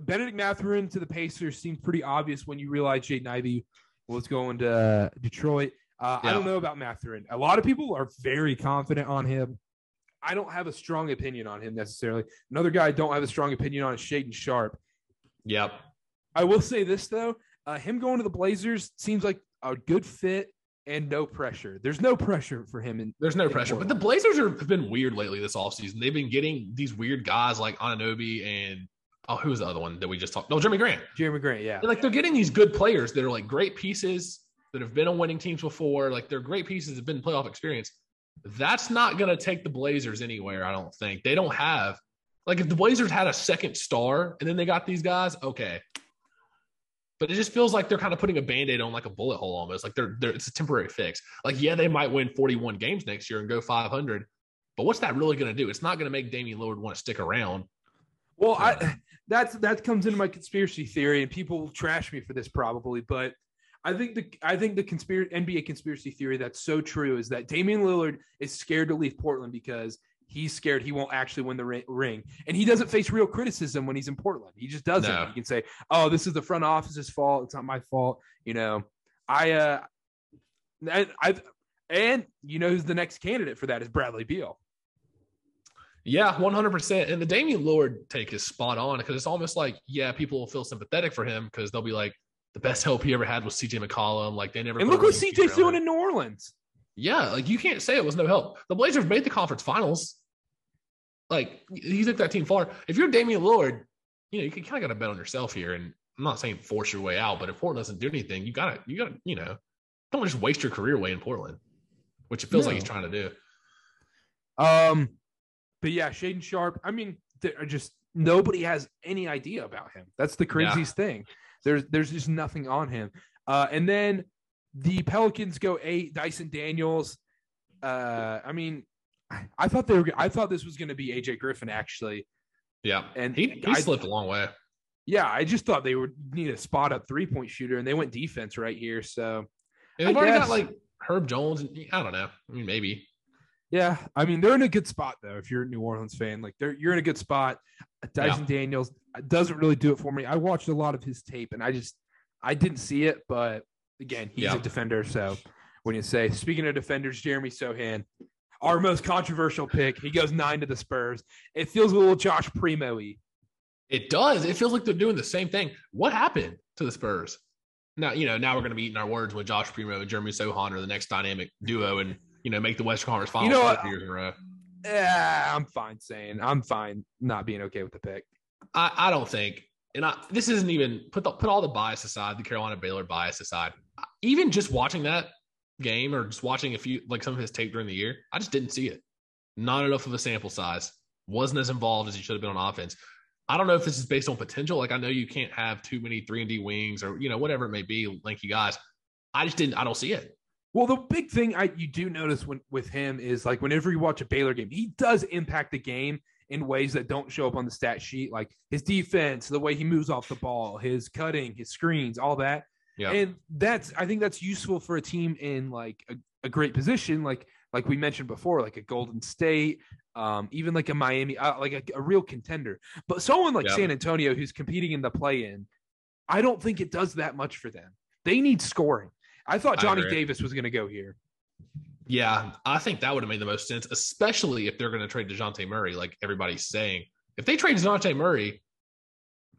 [0.00, 3.64] Bennedict Mathurin to the Pacers seemed pretty obvious when you realized Jaden Ivey
[4.08, 5.72] was going to Detroit.
[6.00, 7.26] Uh, I don't know about Mathurin.
[7.30, 9.58] A lot of people are very confident on him.
[10.22, 12.24] I don't have a strong opinion on him necessarily.
[12.50, 14.78] Another guy I don't have a strong opinion on is Shaedon Sharpe.
[15.44, 15.72] Yep.
[16.34, 17.36] I will say this though,
[17.66, 20.48] uh, him going to the Blazers seems like a good fit
[20.86, 21.80] and no pressure.
[21.82, 23.00] There's no pressure for him.
[23.00, 23.76] In There's no pressure.
[23.76, 26.00] But the Blazers are, have been weird lately this offseason.
[26.00, 28.88] They've been getting these weird guys like Anunoby and
[29.28, 30.50] oh, who was the other one that we just talked?
[30.50, 31.00] No, Jerami Grant.
[31.18, 31.78] Jerami Grant, yeah.
[31.78, 34.40] And, like they're getting these good players that are like great pieces
[34.72, 36.10] that have been on winning teams before.
[36.10, 37.92] Like they're great pieces, have been playoff experience.
[38.44, 41.22] That's not gonna take the Blazers anywhere, I don't think.
[41.22, 41.98] They don't have
[42.46, 45.80] like if the Blazers had a second star and then they got these guys, okay.
[47.20, 49.36] But it just feels like they're kind of putting a band-aid on like a bullet
[49.36, 49.84] hole almost.
[49.84, 51.22] Like they're, they're it's a temporary fix.
[51.44, 54.24] Like, yeah, they might win 41 games next year and go 500.
[54.76, 55.70] But what's that really going to do?
[55.70, 57.64] It's not going to make Damian Lillard want to stick around.
[58.36, 58.96] Well, I
[59.28, 63.02] that's that comes into my conspiracy theory, and people will trash me for this probably,
[63.02, 63.34] but
[63.84, 67.48] I think the I think the conspiracy NBA conspiracy theory that's so true is that
[67.48, 71.64] Damian Lillard is scared to leave Portland because he's scared he won't actually win the
[71.64, 74.54] ring, and he doesn't face real criticism when he's in Portland.
[74.56, 75.12] He just doesn't.
[75.12, 75.26] No.
[75.26, 77.44] He can say, "Oh, this is the front office's fault.
[77.44, 78.84] It's not my fault." You know,
[79.28, 79.80] I uh,
[80.88, 81.34] and I
[81.90, 84.58] and you know who's the next candidate for that is Bradley Beal.
[86.04, 87.12] Yeah, 100%.
[87.12, 90.48] And the Damian Lillard take is spot on because it's almost like, yeah, people will
[90.48, 92.12] feel sympathetic for him because they'll be like,
[92.54, 94.34] the best help he ever had was CJ McCollum.
[94.34, 94.78] Like they never.
[94.78, 96.52] And look what CJ's doing in New Orleans.
[96.96, 98.58] Yeah, like you can't say it was no help.
[98.68, 100.16] The Blazers made the conference finals.
[101.30, 102.68] Like you took that team far.
[102.88, 103.84] If you're Damian Lillard,
[104.30, 105.72] you know you can kind of got to bet on yourself here.
[105.72, 108.52] And I'm not saying force your way out, but if Portland doesn't do anything, you
[108.52, 109.56] gotta you gotta you know
[110.10, 111.56] don't just waste your career away in Portland,
[112.28, 113.30] which it feels like he's trying to do.
[114.62, 115.08] Um,
[115.80, 116.78] but yeah, Shaedon Sharpe.
[116.84, 120.04] I mean, there are just nobody has any idea about him.
[120.18, 121.24] That's the craziest thing.
[121.64, 123.10] There's there's just nothing on him.
[123.46, 124.24] Uh, and then
[124.74, 126.14] the Pelicans go eight.
[126.14, 127.18] Dyson Daniels.
[127.82, 128.84] Uh, I mean,
[129.58, 130.08] I, thought they were.
[130.16, 132.26] I thought this was going to be AJ Griffin actually.
[132.82, 134.48] Yeah, And he he I- slipped a long way.
[135.04, 137.94] Yeah, I just thought they would need a spot up three point shooter, and they
[137.94, 139.02] went defense right here.
[139.02, 139.46] So
[139.98, 140.70] And they've already got like
[141.00, 141.64] Herb Jones.
[141.92, 142.28] I don't know.
[142.28, 143.06] I mean, maybe.
[143.72, 145.36] Yeah, I mean they're in a good spot though.
[145.38, 147.58] If you're a New Orleans fan, like they're you're in a good spot.
[148.12, 148.92] Dyson Daniels
[149.28, 150.24] doesn't really do it for me.
[150.26, 151.96] I watched a lot of his tape and I just
[152.42, 153.62] I didn't see it, but
[154.00, 154.56] again, he's Yeah.
[154.56, 155.02] a defender.
[155.04, 155.38] So
[155.84, 158.04] when you say speaking of defenders, Jeremy Sochan,
[158.60, 161.22] our most controversial pick, he goes nine to the Spurs.
[161.54, 163.16] It feels a little Josh Primo-y.
[163.88, 164.44] It does.
[164.44, 165.70] It feels like they're doing the same thing.
[165.92, 167.38] What happened to the Spurs?
[167.96, 170.08] Now, you know, now we're going to be eating our words with Josh Primo and
[170.08, 173.52] Jeremy Sochan are the next dynamic duo and, you know, make the Western Conference Finals
[173.52, 173.86] know for what?
[173.86, 174.32] years in a row.
[174.84, 178.24] Yeah, I'm fine saying I'm fine not being okay with the pick.
[178.74, 179.62] I, I don't think,
[179.94, 183.04] and I, this isn't even put the, put all the bias aside, the Carolina Baylor
[183.04, 183.72] bias aside.
[184.22, 185.28] Even just watching that
[185.80, 188.38] game or just watching a few like some of his tape during the year, I
[188.38, 189.02] just didn't see it.
[189.56, 190.92] Not enough of a sample size.
[191.28, 192.96] Wasn't as involved as he should have been on offense.
[193.48, 194.78] I don't know if this is based on potential.
[194.78, 197.38] Like I know you can't have too many three and D wings or you know
[197.38, 198.78] whatever it may be, lanky guys.
[199.34, 199.74] I just didn't.
[199.74, 200.36] I don't see it.
[200.74, 203.98] Well, the big thing I you do notice when with him is like whenever you
[203.98, 207.56] watch a Baylor game, he does impact the game in ways that don't show up
[207.56, 211.08] on the stat sheet, like his defense, the way he moves off the ball, his
[211.08, 212.64] cutting, his screens, all that.
[212.98, 213.12] Yeah.
[213.12, 217.22] And that's I think that's useful for a team in like a, a great position,
[217.22, 219.80] like like we mentioned before, like a Golden State,
[220.14, 222.80] um, even like a Miami, uh, like a, a real contender.
[223.08, 223.76] But someone like Yeah.
[223.76, 225.66] San Antonio who's competing in the play-in,
[226.28, 227.92] I don't think it does that much for them.
[228.24, 229.10] They need scoring.
[229.46, 230.10] I thought Johnny agree.
[230.14, 231.16] Davis was going to go here.
[232.06, 235.08] Yeah, I think that would have made the most sense, especially if they're going to
[235.08, 237.04] trade Dejounte Murray, like everybody's saying.
[237.38, 238.62] If they trade Dejounte Murray,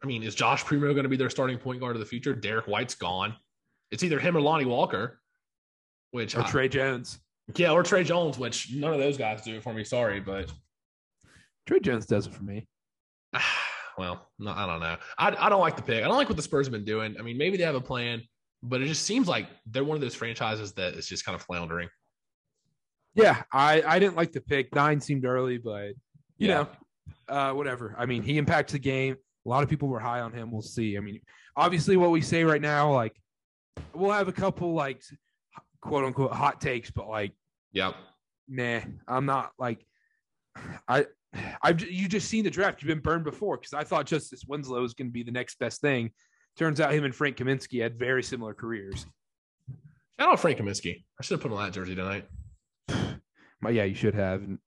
[0.04, 2.34] I mean, is Josh Primo going to be their starting point guard of the future?
[2.34, 3.36] Derrick White's gone.
[3.92, 5.20] It's either him or Lonnie Walker,
[6.12, 7.20] which Or I- Tre Jones.
[7.56, 9.84] yeah, or Tre Jones, which none of those guys do it for me.
[9.84, 10.52] Sorry, but
[11.66, 12.68] Tre Jones does it for me.
[13.98, 14.98] well, no, I don't know.
[15.18, 16.04] I, I don't like the pick.
[16.04, 17.16] I don't like what the Spurs have been doing.
[17.18, 18.22] I mean, maybe they have a plan,
[18.64, 21.42] but it just seems like they're one of those franchises that is just kind of
[21.42, 21.90] floundering.
[23.14, 24.74] Yeah, I I didn't like the pick.
[24.74, 25.90] Nine seemed early, but
[26.38, 26.54] you Yeah.
[26.54, 26.68] know,
[27.28, 27.96] uh, whatever.
[27.98, 29.18] I mean, he impacts the game.
[29.46, 30.52] A lot of people were high on him.
[30.52, 30.98] We'll see.
[30.98, 31.20] I mean,
[31.56, 33.16] obviously, what we say right now, like,
[33.94, 35.04] we'll have a couple like
[35.82, 37.34] quote unquote hot takes, but like,
[37.74, 37.92] yeah,
[38.48, 39.86] nah, I'm not like,
[40.88, 41.06] I.
[41.64, 42.84] I've you just seen the draft.
[42.84, 45.58] You've been burned before because I thought Justice Winslow was going to be the next
[45.58, 46.12] best thing.
[46.58, 49.06] Turns out him and Frank Kaminsky had very similar careers.
[50.20, 51.04] Shout out Frank Kaminsky.
[51.20, 52.26] I should have put on that jersey tonight.
[53.62, 54.42] My, yeah, you should have.
[54.44, 54.60] And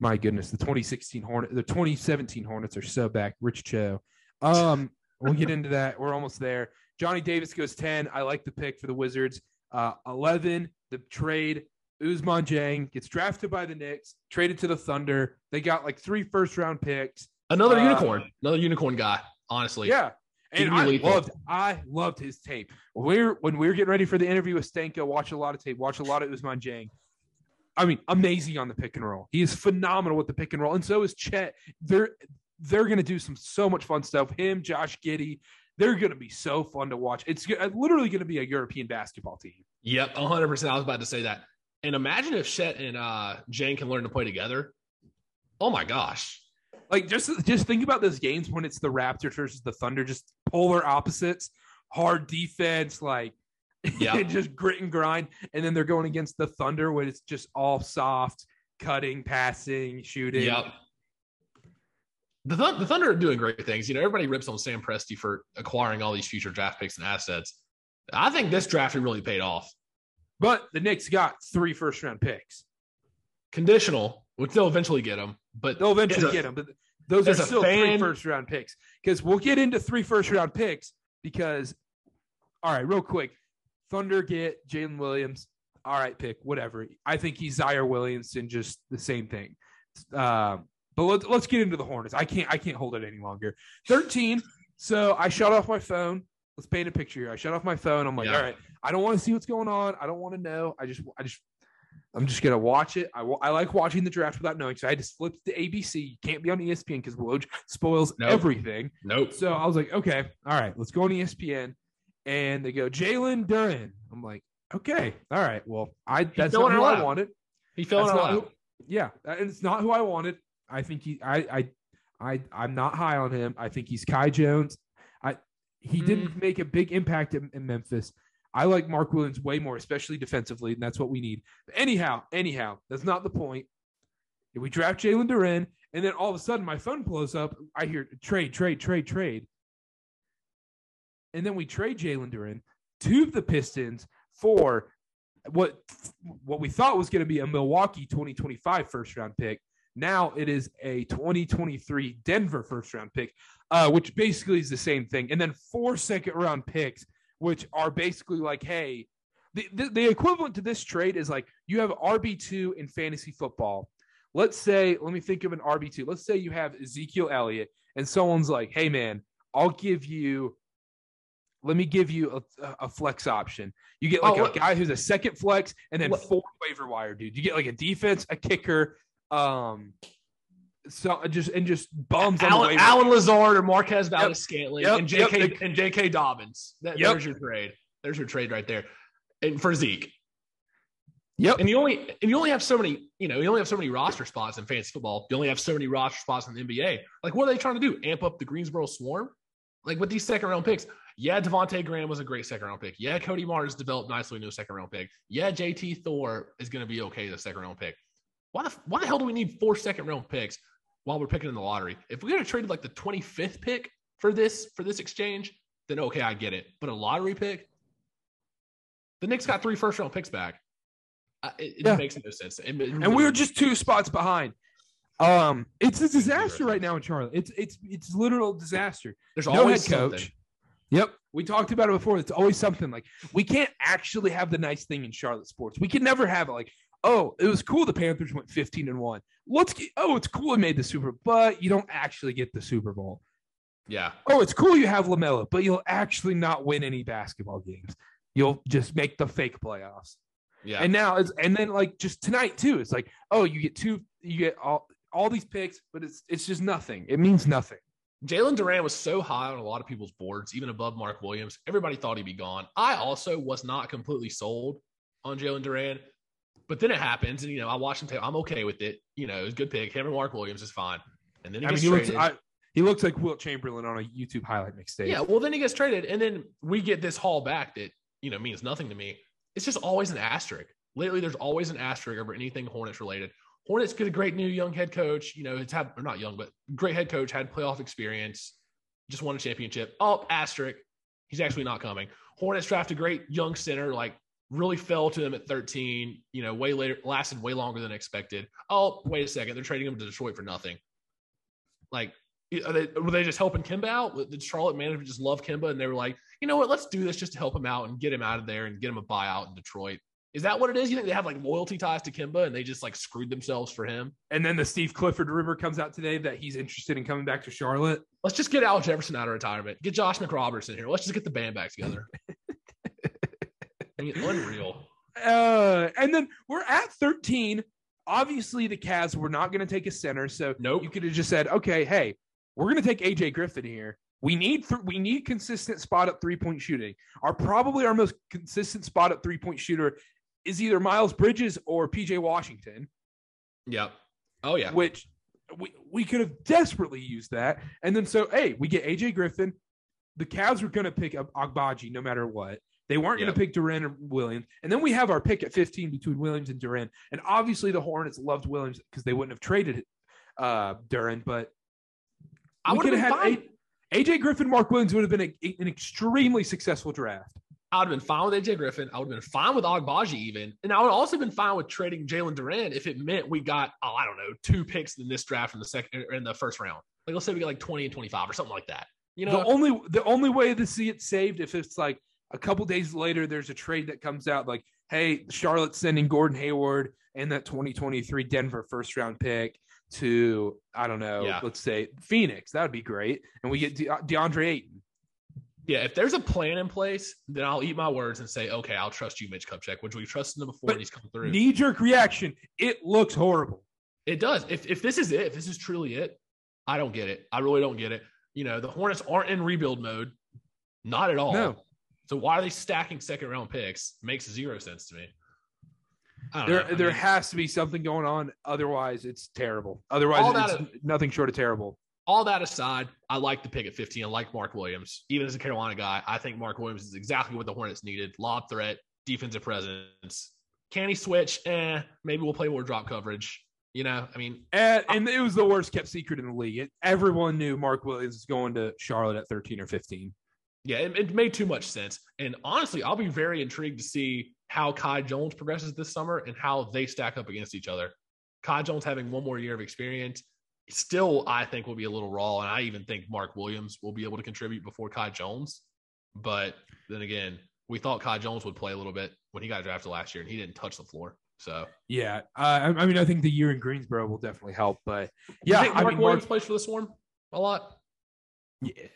[0.00, 3.34] my goodness, the 2016 Hornet, the 2017 Hornets are so back.
[3.40, 4.00] Rich Cho.
[4.42, 5.98] Um, we'll get into that.
[5.98, 6.70] We're almost there.
[7.00, 8.08] Johnny Davis goes 10.
[8.12, 9.40] I like the pick for the Wizards.
[9.72, 11.64] Uh, 11, the trade.
[12.02, 15.36] Ousmane Dieng gets drafted by the Knicks, traded to the Thunder.
[15.50, 17.26] They got like three first round picks.
[17.50, 18.30] Another Uh, unicorn.
[18.42, 19.20] Another unicorn guy.
[19.50, 19.88] Honestly.
[19.88, 20.10] Yeah.
[20.52, 22.72] And I loved, I loved his tape.
[22.94, 25.54] When We're when we were getting ready for the interview with Stanko, watch a lot
[25.54, 26.88] of tape, watch a lot of Ousmane Dieng.
[27.76, 29.28] I mean, amazing on the pick and roll.
[29.30, 31.54] He is phenomenal with the pick and roll, and so is Chet.
[31.82, 32.10] They're
[32.60, 34.30] they're gonna do some so much fun stuff.
[34.36, 35.40] Him, Josh Giddey,
[35.76, 37.24] they're gonna be so fun to watch.
[37.26, 39.64] It's literally gonna be a European basketball team.
[39.82, 40.16] Yep.
[40.16, 40.68] 100%.
[40.68, 41.44] I was about to say that.
[41.82, 44.72] And imagine if Chet and uh, Dieng can learn to play together.
[45.60, 46.42] Oh my gosh.
[46.90, 50.32] Like just just think about those games when it's the Raptors versus the Thunder, just
[50.50, 51.50] polar opposites,
[51.92, 53.32] hard defense, like
[53.98, 54.22] Yeah.
[54.22, 55.28] just grit and grind.
[55.54, 58.44] And then they're going against the Thunder when it's just all soft,
[58.80, 60.42] cutting, passing, shooting.
[60.44, 60.66] Yep.
[62.44, 63.88] The, Thun- the Thunder are doing great things.
[63.88, 67.06] You know, everybody rips on Sam Presti for acquiring all these future draft picks and
[67.06, 67.60] assets.
[68.12, 69.70] I think this draft really paid off.
[70.40, 72.64] But the Knicks got three first round picks.
[73.52, 76.66] Conditional, which they'll eventually get them, but They'll eventually a- get them, but
[77.08, 78.76] those are as still three fan- first round picks.
[79.02, 80.92] Because we'll get into three first round picks
[81.22, 81.74] because,
[82.62, 83.32] all right, real quick,
[83.90, 85.48] Thunder get Jalen Williams.
[85.84, 86.86] All right, pick whatever.
[87.06, 89.56] I think he's Zaire Williamson, just the same thing.
[90.12, 90.64] Um,
[90.96, 92.12] but let's let's get into the Hornets.
[92.14, 93.56] I can't I can't hold it any longer.
[93.86, 94.42] Thirteen.
[94.76, 96.22] So I shut off my phone.
[96.56, 97.30] Let's paint a picture here.
[97.32, 98.06] I shut off my phone.
[98.06, 98.36] I'm like, Yeah.
[98.36, 99.94] all right, I don't want to see what's going on.
[100.00, 100.74] I don't want to know.
[100.78, 101.40] I just I just
[102.14, 103.10] I'm just gonna watch it.
[103.14, 104.76] I, I like watching the draft without knowing.
[104.76, 106.10] So I just flipped to ABC.
[106.10, 108.30] You can't be on ESPN because Woj spoils Nope.
[108.30, 108.90] everything.
[109.04, 109.32] nope.
[109.32, 111.74] So I was like, okay, all right, let's go on ESPN.
[112.26, 113.90] And they go Jalen Duren.
[114.12, 114.42] I'm like,
[114.74, 115.62] okay, all right.
[115.66, 117.28] Well, I that's fell not who I wanted.
[117.74, 118.44] He fell in That's our lap.
[118.44, 118.50] who-
[118.86, 120.36] yeah, and it's not who I wanted.
[120.70, 121.20] I think he.
[121.22, 121.36] I.
[121.50, 121.68] I.
[122.20, 122.40] I.
[122.52, 123.54] I'm not high on him.
[123.58, 124.78] I think he's Kai Jones.
[125.22, 125.36] I.
[125.80, 126.42] He didn't Mm.
[126.42, 128.12] make a big impact in, in Memphis.
[128.54, 131.42] I like Mark Williams way more, especially defensively, and that's what we need.
[131.74, 133.66] Anyhow, anyhow, that's not the point.
[134.54, 137.54] We draft Jalen Duren, and then all of a sudden my phone blows up.
[137.76, 139.46] I hear trade, trade, trade, trade.
[141.34, 142.62] And then we trade Jalen Duren
[143.00, 144.88] to the Pistons for
[145.50, 145.80] what
[146.44, 149.60] what we thought was going to be a Milwaukee 2025 first round pick.
[149.94, 153.32] Now it is a 2023 Denver first round pick,
[153.70, 155.30] uh, which basically is the same thing.
[155.30, 157.04] And then four second round picks,
[157.38, 159.06] which are basically like, hey,
[159.54, 163.88] the, the, the equivalent to this trade is like you have RB2 in fantasy football.
[164.34, 166.04] Let's say, let me think of an RB2.
[166.06, 169.22] Let's say you have Ezekiel Elliott, and someone's like, hey, man,
[169.54, 170.56] I'll give you,
[171.64, 173.72] let me give you a, a flex option.
[174.00, 176.86] You get like Oh, a guy who's a second flex and then What- four waiver
[176.86, 177.36] wire, dude.
[177.36, 178.96] You get like a defense, a kicker,
[179.30, 179.94] um,
[180.88, 182.80] so uh, just and just bums on the Allen, waiver.
[182.80, 184.98] Allen Lazard or Marquez Valdes-Scantling Yep.
[184.98, 185.30] and Yep.
[185.30, 186.74] JK and JK Dobbins.
[186.82, 187.10] That, Yep.
[187.12, 187.72] There's your trade.
[188.02, 188.84] There's your trade right there.
[189.42, 190.12] And for Zeke.
[191.40, 191.60] Yep.
[191.60, 193.76] And you only and you only have so many, you know, you only have so
[193.76, 195.26] many roster spots in fantasy football.
[195.30, 196.98] You only have so many roster spots in the NBA.
[197.22, 197.98] Like, what are they trying to do?
[198.02, 199.30] Amp up the Greensboro swarm?
[199.84, 200.86] Like with these second round picks.
[201.16, 202.94] Yeah, Devonte Graham was a great second round pick.
[202.98, 205.10] Yeah, Cody Martin's developed nicely into a second round pick.
[205.28, 207.96] Yeah, JT Thor is going to be okay as a second round pick.
[208.52, 210.58] Why the why the hell do we need four second round picks
[211.08, 211.96] while we're picking in the lottery?
[212.10, 216.20] If we had traded like the 25th pick for this for this exchange, then okay,
[216.20, 216.66] I get it.
[216.80, 217.66] But a lottery pick,
[219.22, 220.60] the Knicks got three first round picks back.
[221.42, 221.96] Uh, It, it Yeah.
[221.96, 222.58] makes no sense.
[222.58, 224.52] It- it and we were just two spots behind.
[225.18, 226.80] Um, it's a disaster right.
[226.80, 227.30] now in Charlotte.
[227.32, 229.16] It's it's it's literal disaster.
[229.34, 230.10] there's no always head coach.
[230.10, 230.32] something.
[230.90, 232.18] Yep, we talked about it before.
[232.18, 235.78] It's always something like we can't actually have the nice thing in Charlotte sports.
[235.80, 236.70] We can never have it like,
[237.02, 239.20] oh, it was cool the Panthers went 15 and 1.
[239.48, 242.60] Let's get oh, it's cool it made the Super, but you don't actually get the
[242.60, 243.20] Super Bowl.
[243.86, 247.96] Yeah, Oh, it's cool you have LaMelo, but you'll actually not win any basketball games.
[248.34, 250.16] You'll just make the fake playoffs.
[250.62, 250.80] yeah.
[250.82, 252.80] And now it's and then like just tonight too.
[252.80, 256.46] It's like, oh, you get two, you get all all these picks, but it's it's
[256.46, 257.06] just nothing.
[257.08, 257.78] It means nothing.
[258.26, 261.58] Jalen Duren was so high on a lot of people's boards, even above Mark Williams.
[261.66, 262.66] Everybody thought he'd be gone.
[262.76, 264.80] I also was not completely sold
[265.24, 265.98] on Jalen Duren,
[266.68, 268.08] but then it happens, and you know I watched him.
[268.08, 269.00] Take, I'm okay with it.
[269.16, 269.92] You know, it was a good pick.
[269.92, 271.00] Him and Mark Williams is fine.
[271.44, 272.20] And then he I mean, gets he looks traded.
[272.20, 272.32] I,
[272.74, 275.08] he looks like Wilt Chamberlain on a YouTube highlight mixtape.
[275.08, 278.30] Yeah, well, then he gets traded, and then we get this haul back that you
[278.30, 279.18] know means nothing to me.
[279.56, 280.70] It's just always an asterisk.
[280.94, 283.30] Lately, there's always an asterisk over anything Hornets related.
[283.66, 285.36] Hornets get a great new young head coach.
[285.36, 288.54] You know, it's had or not young, but great head coach had playoff experience.
[289.10, 289.94] Just won a championship.
[290.00, 290.78] Oh, asterisk.
[291.28, 292.08] He's actually not coming.
[292.38, 294.14] Hornets draft a great young center, like
[294.50, 296.22] really fell to them at 13.
[296.32, 298.48] You know, way later, lasted way longer than expected.
[298.70, 300.76] Oh, wait a second, they're trading him to Detroit for nothing.
[301.90, 302.12] Like
[302.66, 304.30] are they, were they just helping Kemba out?
[304.30, 307.04] Did Charlotte management just love Kemba and they were like, you know what, let's do
[307.04, 308.98] this just to help him out and get him out of there and get him
[308.98, 309.98] a buyout in Detroit?
[310.34, 310.90] Is that what it is?
[310.90, 313.72] You think they have like loyalty ties to Kemba and they just like screwed themselves
[313.72, 314.12] for him?
[314.30, 317.44] And then the Steve Clifford rumor comes out today that he's interested in coming back
[317.44, 318.02] to Charlotte.
[318.24, 319.78] Let's just get Al Jefferson out of retirement.
[319.82, 320.88] Get Josh McRobertson here.
[320.88, 322.06] Let's just get the band back together.
[323.98, 324.86] I mean, unreal.
[325.22, 327.62] Uh, and then we're at 13.
[328.06, 330.82] Obviously, the Cavs were not going to take a center, so Nope.
[330.82, 332.14] you could have just said, "Okay, hey,
[332.56, 333.98] we're going to take AJ Griffin here.
[334.22, 336.94] We need th- we need consistent spot up three point shooting.
[337.22, 339.98] Our probably our most consistent spot up three point shooter
[340.44, 342.88] is either Miles Bridges or PJ Washington,
[343.66, 343.92] Yep.
[344.44, 344.72] Oh yeah.
[344.72, 345.06] which
[345.58, 347.62] we we could have desperately used that.
[347.82, 349.52] And then so hey, we get AJ Griffin.
[350.16, 352.58] The Cavs were going to pick up Agbaji no matter what.
[352.88, 354.46] They weren't going to pick Duren or Williams.
[354.62, 356.88] And then we have our pick at 15 between Williams and Duren.
[357.12, 359.84] And obviously the Hornets loved Williams because they wouldn't have traded
[360.38, 361.22] uh, Duren.
[361.24, 361.52] But
[362.64, 363.32] I would have could have fine.
[363.32, 363.42] had
[363.92, 367.36] A- AJ Griffin, Mark Williams would have been a, an extremely successful draft.
[367.70, 368.88] I would have been fine with AJ Griffin.
[368.94, 370.54] I would have been fine with Agbaji even.
[370.62, 373.72] And I would also been fine with trading Jalen Duren if it meant we got,
[373.82, 376.32] oh, I don't know, two picks in this draft in the second or in the
[376.32, 376.80] first round.
[377.06, 378.86] Like let's say we get like 20 and 25 or something like that.
[379.16, 381.98] You know, the only the only way to see it saved if it's like
[382.32, 386.36] a couple days later there's a trade that comes out like hey charlotte's sending gordon
[386.38, 389.58] hayward and that 2023 denver first round pick
[389.90, 391.40] to i don't know Yeah.
[391.42, 394.82] let's say phoenix that would be great and we get De- deandre ayton
[395.66, 398.74] yeah, if there's a plan in place, then I'll eat my words and say, okay,
[398.74, 401.30] I'll trust you, Mitch Kupchak, which we've trusted him before But and he's come through.
[401.30, 403.62] knee-jerk reaction it looks horrible
[404.06, 404.46] It does.
[404.48, 406.18] If if this is it, if this is truly it,
[406.66, 407.26] I don't get it.
[407.30, 408.02] I really don't get it.
[408.32, 410.10] You know, the Hornets aren't in rebuild mode,
[410.86, 411.34] not at all.
[411.34, 411.56] No.
[412.08, 413.94] So why are they stacking second round picks?
[414.02, 415.06] Makes zero sense to me.
[416.34, 416.64] I don't there.
[416.64, 421.10] I there mean, has to be something going on otherwise it's terrible otherwise that nothing
[421.10, 424.02] short of terrible all that aside, I like the pick at 15.
[424.02, 425.04] I like Mark Williams.
[425.10, 428.14] Even as a Carolina guy, I think Mark Williams is exactly what the Hornets needed.
[428.18, 430.32] Lob threat, defensive presence.
[430.70, 431.38] Can he switch?
[431.44, 433.44] Eh, maybe we'll play more drop coverage.
[433.74, 436.58] You know, I mean, and, and it was the worst kept secret in the league
[436.58, 440.12] it, everyone knew mark williams was going to charlotte at 13 or 15
[440.68, 441.98] Yeah, it, it made too much sense.
[442.18, 446.36] And honestly, I'll be very intrigued to see how Kai Jones progresses this summer and
[446.36, 447.90] how they stack up against each other.
[448.42, 450.22] Kai Jones having one more year of experience,
[450.68, 452.40] still, I think, will be a little raw.
[452.40, 455.62] And I even think Mark Williams will be able to contribute before Kai Jones.
[456.14, 456.54] But
[456.90, 457.38] then again,
[457.70, 460.20] we thought Kai Jones would play a little bit when he got drafted last year,
[460.20, 461.16] and he didn't touch the floor.
[461.38, 464.80] So, Yeah, uh, I, I mean, I think the year in Greensboro will definitely help,
[464.84, 465.08] but
[465.46, 466.88] yeah, think I Mark mean, Williams Mark, plays for the Swarm
[467.32, 467.74] a lot,
[468.60, 468.88] yeah.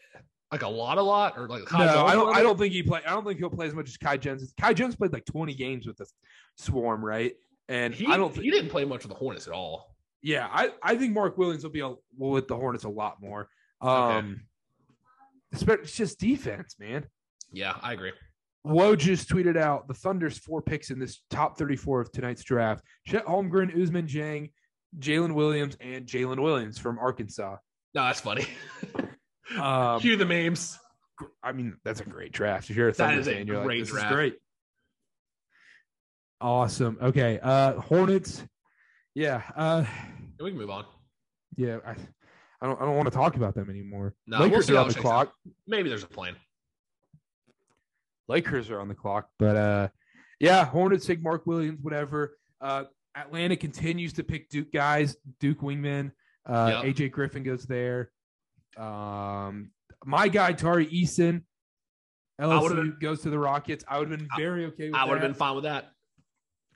[0.53, 2.37] Like a lot, a lot, or like no, I don't.
[2.37, 3.01] I don't think he play.
[3.07, 4.53] I don't think he'll play as much as Kai Jones.
[4.61, 6.07] Kai Jones played like 20 games with the
[6.59, 7.33] Swarm, right?
[7.71, 8.37] And He, I don't.
[8.37, 9.97] he didn't play much with the Hornets at all.
[10.21, 13.49] yeah, I, I think Mark Williams will be a, with the Hornets a lot more.
[13.81, 14.43] Um,
[15.55, 17.07] espe- it's just defense, man.
[17.51, 18.12] Yeah, I agree.
[18.67, 22.85] Woj just tweeted out the Thunder's four picks in this top 34 of tonight's draft:
[23.07, 24.51] Chet Holmgren, Ousmane Dieng,
[24.99, 27.57] Jalen Williams, and Jalen Williams from Arkansas.
[27.95, 28.47] No, that's funny.
[29.59, 30.79] Um, Cue the memes.
[31.43, 32.71] I mean, that's a great draft.
[32.71, 34.11] If you're a That Thunder is fan, you're like, great this draft.
[34.11, 34.35] is great.
[36.41, 36.99] Awesome.
[37.01, 37.38] Okay.
[37.43, 38.43] Uh Hornets.
[39.15, 39.43] Yeah.
[39.55, 39.85] Uh
[40.41, 40.85] We can move on.
[41.57, 41.79] yeah.
[41.87, 41.93] I,
[42.61, 44.15] I don't I don't want to talk about them anymore.
[44.27, 45.33] No, we'll Lakers see are on the clock.
[45.67, 46.35] Maybe there's a plan.
[48.29, 49.29] Lakers are on the clock.
[49.38, 49.88] But uh
[50.41, 52.37] yeah, Hornets take Mark Williams, whatever.
[52.61, 52.85] Uh
[53.15, 56.11] Atlanta continues to pick Duke guys, Duke wingmen.
[56.47, 56.97] Uh Yep.
[56.97, 58.11] AJ Griffin goes there.
[58.77, 59.71] Um
[60.05, 61.43] my guy Tari Eason.
[62.41, 63.85] LSU been- goes to the Rockets.
[63.87, 65.93] I would have been very okay with I would have been fine with that.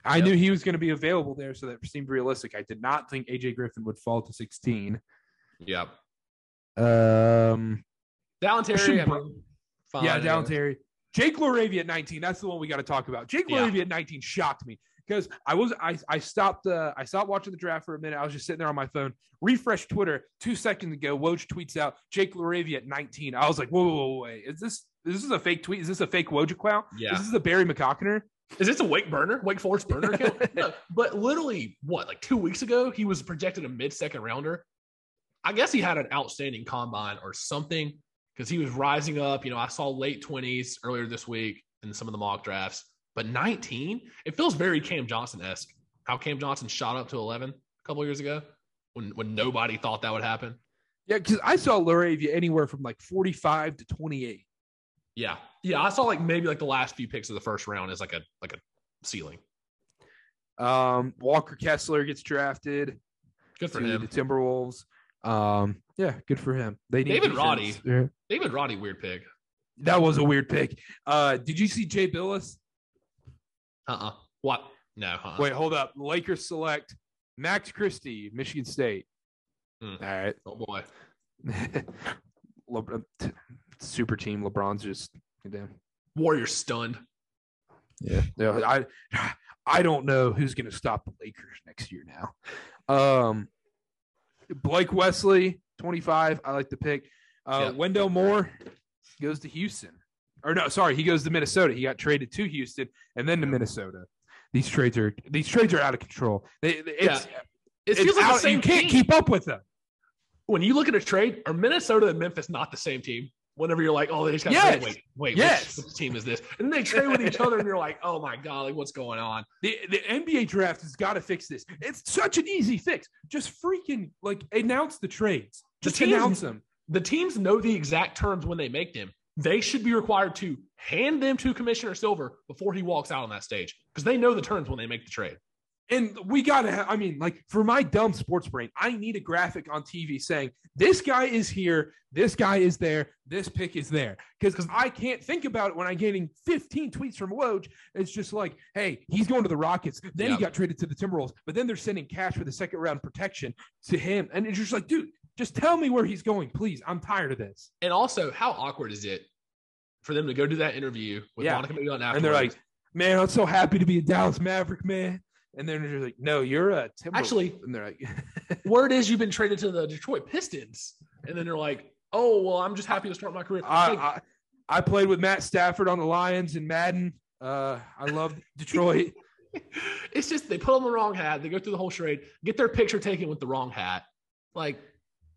[0.05, 0.25] I Yep.
[0.25, 2.55] knew he was going to be available there, so that seemed realistic.
[2.55, 5.01] I did not think AJ Griffin would fall to 16.
[5.59, 5.87] Yeah.
[6.77, 7.83] Um,
[8.41, 9.43] Terry, I mean,
[10.01, 10.77] yeah, down Terry.
[11.13, 12.21] Jake LaRavia at 19.
[12.21, 13.27] That's the one we got to talk about.
[13.27, 13.67] Jake Yeah.
[13.67, 14.79] LaRavia at 19 shocked me.
[15.07, 18.17] Because I was I I stopped uh I stopped watching the draft for a minute.
[18.17, 21.17] I was just sitting there on my phone, refresh Twitter two seconds ago.
[21.17, 23.35] Woj tweets out Jake LaRavia at 19.
[23.35, 25.81] I was like, whoa, whoa, whoa, wait, is this this is a fake tweet?
[25.81, 26.85] Is this a fake Woj account?
[26.97, 27.13] Yeah.
[27.13, 28.21] Is this a Barry McCockiner?
[28.59, 29.41] Is this a Wake burner?
[29.43, 30.41] Wake Forest burner account?
[30.55, 34.65] no, but literally, what, like two weeks ago, he was projected a mid second rounder.
[35.43, 37.93] I guess he had an outstanding combine or something
[38.35, 39.45] because he was rising up.
[39.45, 42.85] You know, I saw late 20s earlier this week in some of the mock drafts,
[43.17, 45.73] but 19, it feels very Cam Johnson esque.
[46.03, 47.53] How Cam Johnson shot up to 11 a
[47.83, 48.43] couple years ago
[48.93, 50.53] when, when nobody thought that would happen.
[51.07, 54.45] Yeah, because I saw LaRavia anywhere from like 45 to 28.
[55.15, 55.37] Yeah.
[55.63, 55.81] Yeah.
[55.81, 58.13] I saw like maybe like the last few picks of the first round as like
[58.13, 58.57] a like a
[59.03, 59.39] ceiling.
[60.59, 62.99] Um, Walker Kessler gets drafted
[63.59, 64.01] Good for him.
[64.01, 64.85] the Timberwolves.
[65.23, 66.77] Um, yeah, good for him.
[66.91, 67.35] They need David.
[67.35, 67.73] Roddy.
[67.83, 68.05] Yeah.
[68.29, 69.23] David Roddy, weird pick.
[69.79, 70.77] That was a weird pick.
[71.07, 72.57] Uh, did you see Jay Bilas?
[73.87, 74.11] Uh-uh.
[74.41, 74.63] What?
[74.95, 75.17] No.
[75.23, 75.37] Uh-uh.
[75.39, 75.93] Wait, hold up.
[75.95, 76.95] Lakers select
[77.37, 79.05] Max Christie, Michigan State.
[79.81, 79.95] Hmm.
[80.01, 80.35] All right.
[80.45, 80.83] Oh boy.
[83.19, 83.31] T-
[83.79, 84.43] super team.
[84.43, 85.11] LeBron's just
[85.49, 85.69] damn.
[86.15, 86.97] Warriors stunned.
[88.01, 88.21] Yeah.
[88.37, 88.59] Yeah.
[88.65, 88.85] I
[89.65, 92.93] I don't know who's gonna stop the Lakers next year now.
[92.93, 93.47] Um
[94.49, 96.41] Blake Wesley, 25.
[96.43, 97.07] I like the pick.
[97.45, 97.71] Uh.
[97.75, 98.49] Wendell Moore
[99.21, 99.91] goes to Houston.
[100.47, 101.73] Or no, sorry, he goes to Minnesota.
[101.73, 104.03] He got traded to Houston and then to Minnesota.
[104.53, 106.45] These trades are these trades are out of control.
[106.61, 107.29] They, it's, It
[107.85, 108.89] it's feels like out- the same you can't team.
[108.89, 109.59] keep up with them.
[110.45, 113.29] when you look at a trade, are Minnesota and Memphis not the same team?
[113.55, 114.83] Whenever you're like, oh, they just got Yes.
[114.83, 115.75] Wait, wait, Yes.
[115.77, 116.41] which, which team is this?
[116.59, 119.19] And then they trade with each other, and you're like, oh my golly, what's going
[119.19, 119.43] on?
[119.63, 121.65] The the NBA draft has got to fix this.
[121.81, 123.07] It's such an easy fix.
[123.27, 125.63] Just freaking like announce the trades.
[125.81, 126.61] The Just teams- announce them.
[126.87, 129.11] The teams know the exact terms when they make them.
[129.37, 133.29] They should be required to hand them to Commissioner Silver before he walks out on
[133.29, 135.37] that stage because they know the terms when they make the trade.
[135.89, 139.21] And we got to, I mean, like for my dumb sports brain, I need a
[139.21, 143.89] graphic on TV saying this guy is here, this guy is there, this pick is
[143.89, 144.17] there.
[144.39, 147.69] Because I can't think about it when I'm getting 15 tweets from Woj.
[147.95, 150.01] It's just like, hey, he's going to the Rockets.
[150.13, 150.39] Then Yep.
[150.39, 153.01] he got traded to the Timberwolves, but then they're sending cash for the second round
[153.01, 153.53] protection
[153.87, 154.27] to him.
[154.33, 156.81] And it's just like, dude, just tell me where he's going, please.
[156.85, 157.71] I'm tired of this.
[157.81, 159.21] And also, how awkward is it
[160.01, 161.53] for them to go do that interview with Yeah.
[161.55, 162.15] Monica afterwards?
[162.15, 162.53] And they're like,
[162.93, 165.21] man, I'm so happy to be a Dallas Maverick, man.
[165.57, 166.89] And then they're like, no, you're a.
[167.13, 168.01] Actually- and they're like,
[168.65, 170.95] word is you've been traded to the Detroit Pistons.
[171.27, 173.61] And then they're like, oh, well, I'm just happy to start my career.
[173.65, 174.21] I, Like, I
[174.69, 177.13] I played with Matt Stafford on the Lions and Madden.
[177.39, 179.13] Uh, I love Detroit.
[180.11, 181.41] it's just they put on the wrong hat.
[181.41, 184.03] They go through the whole charade, get their picture taken with the wrong hat.
[184.53, 184.77] Like,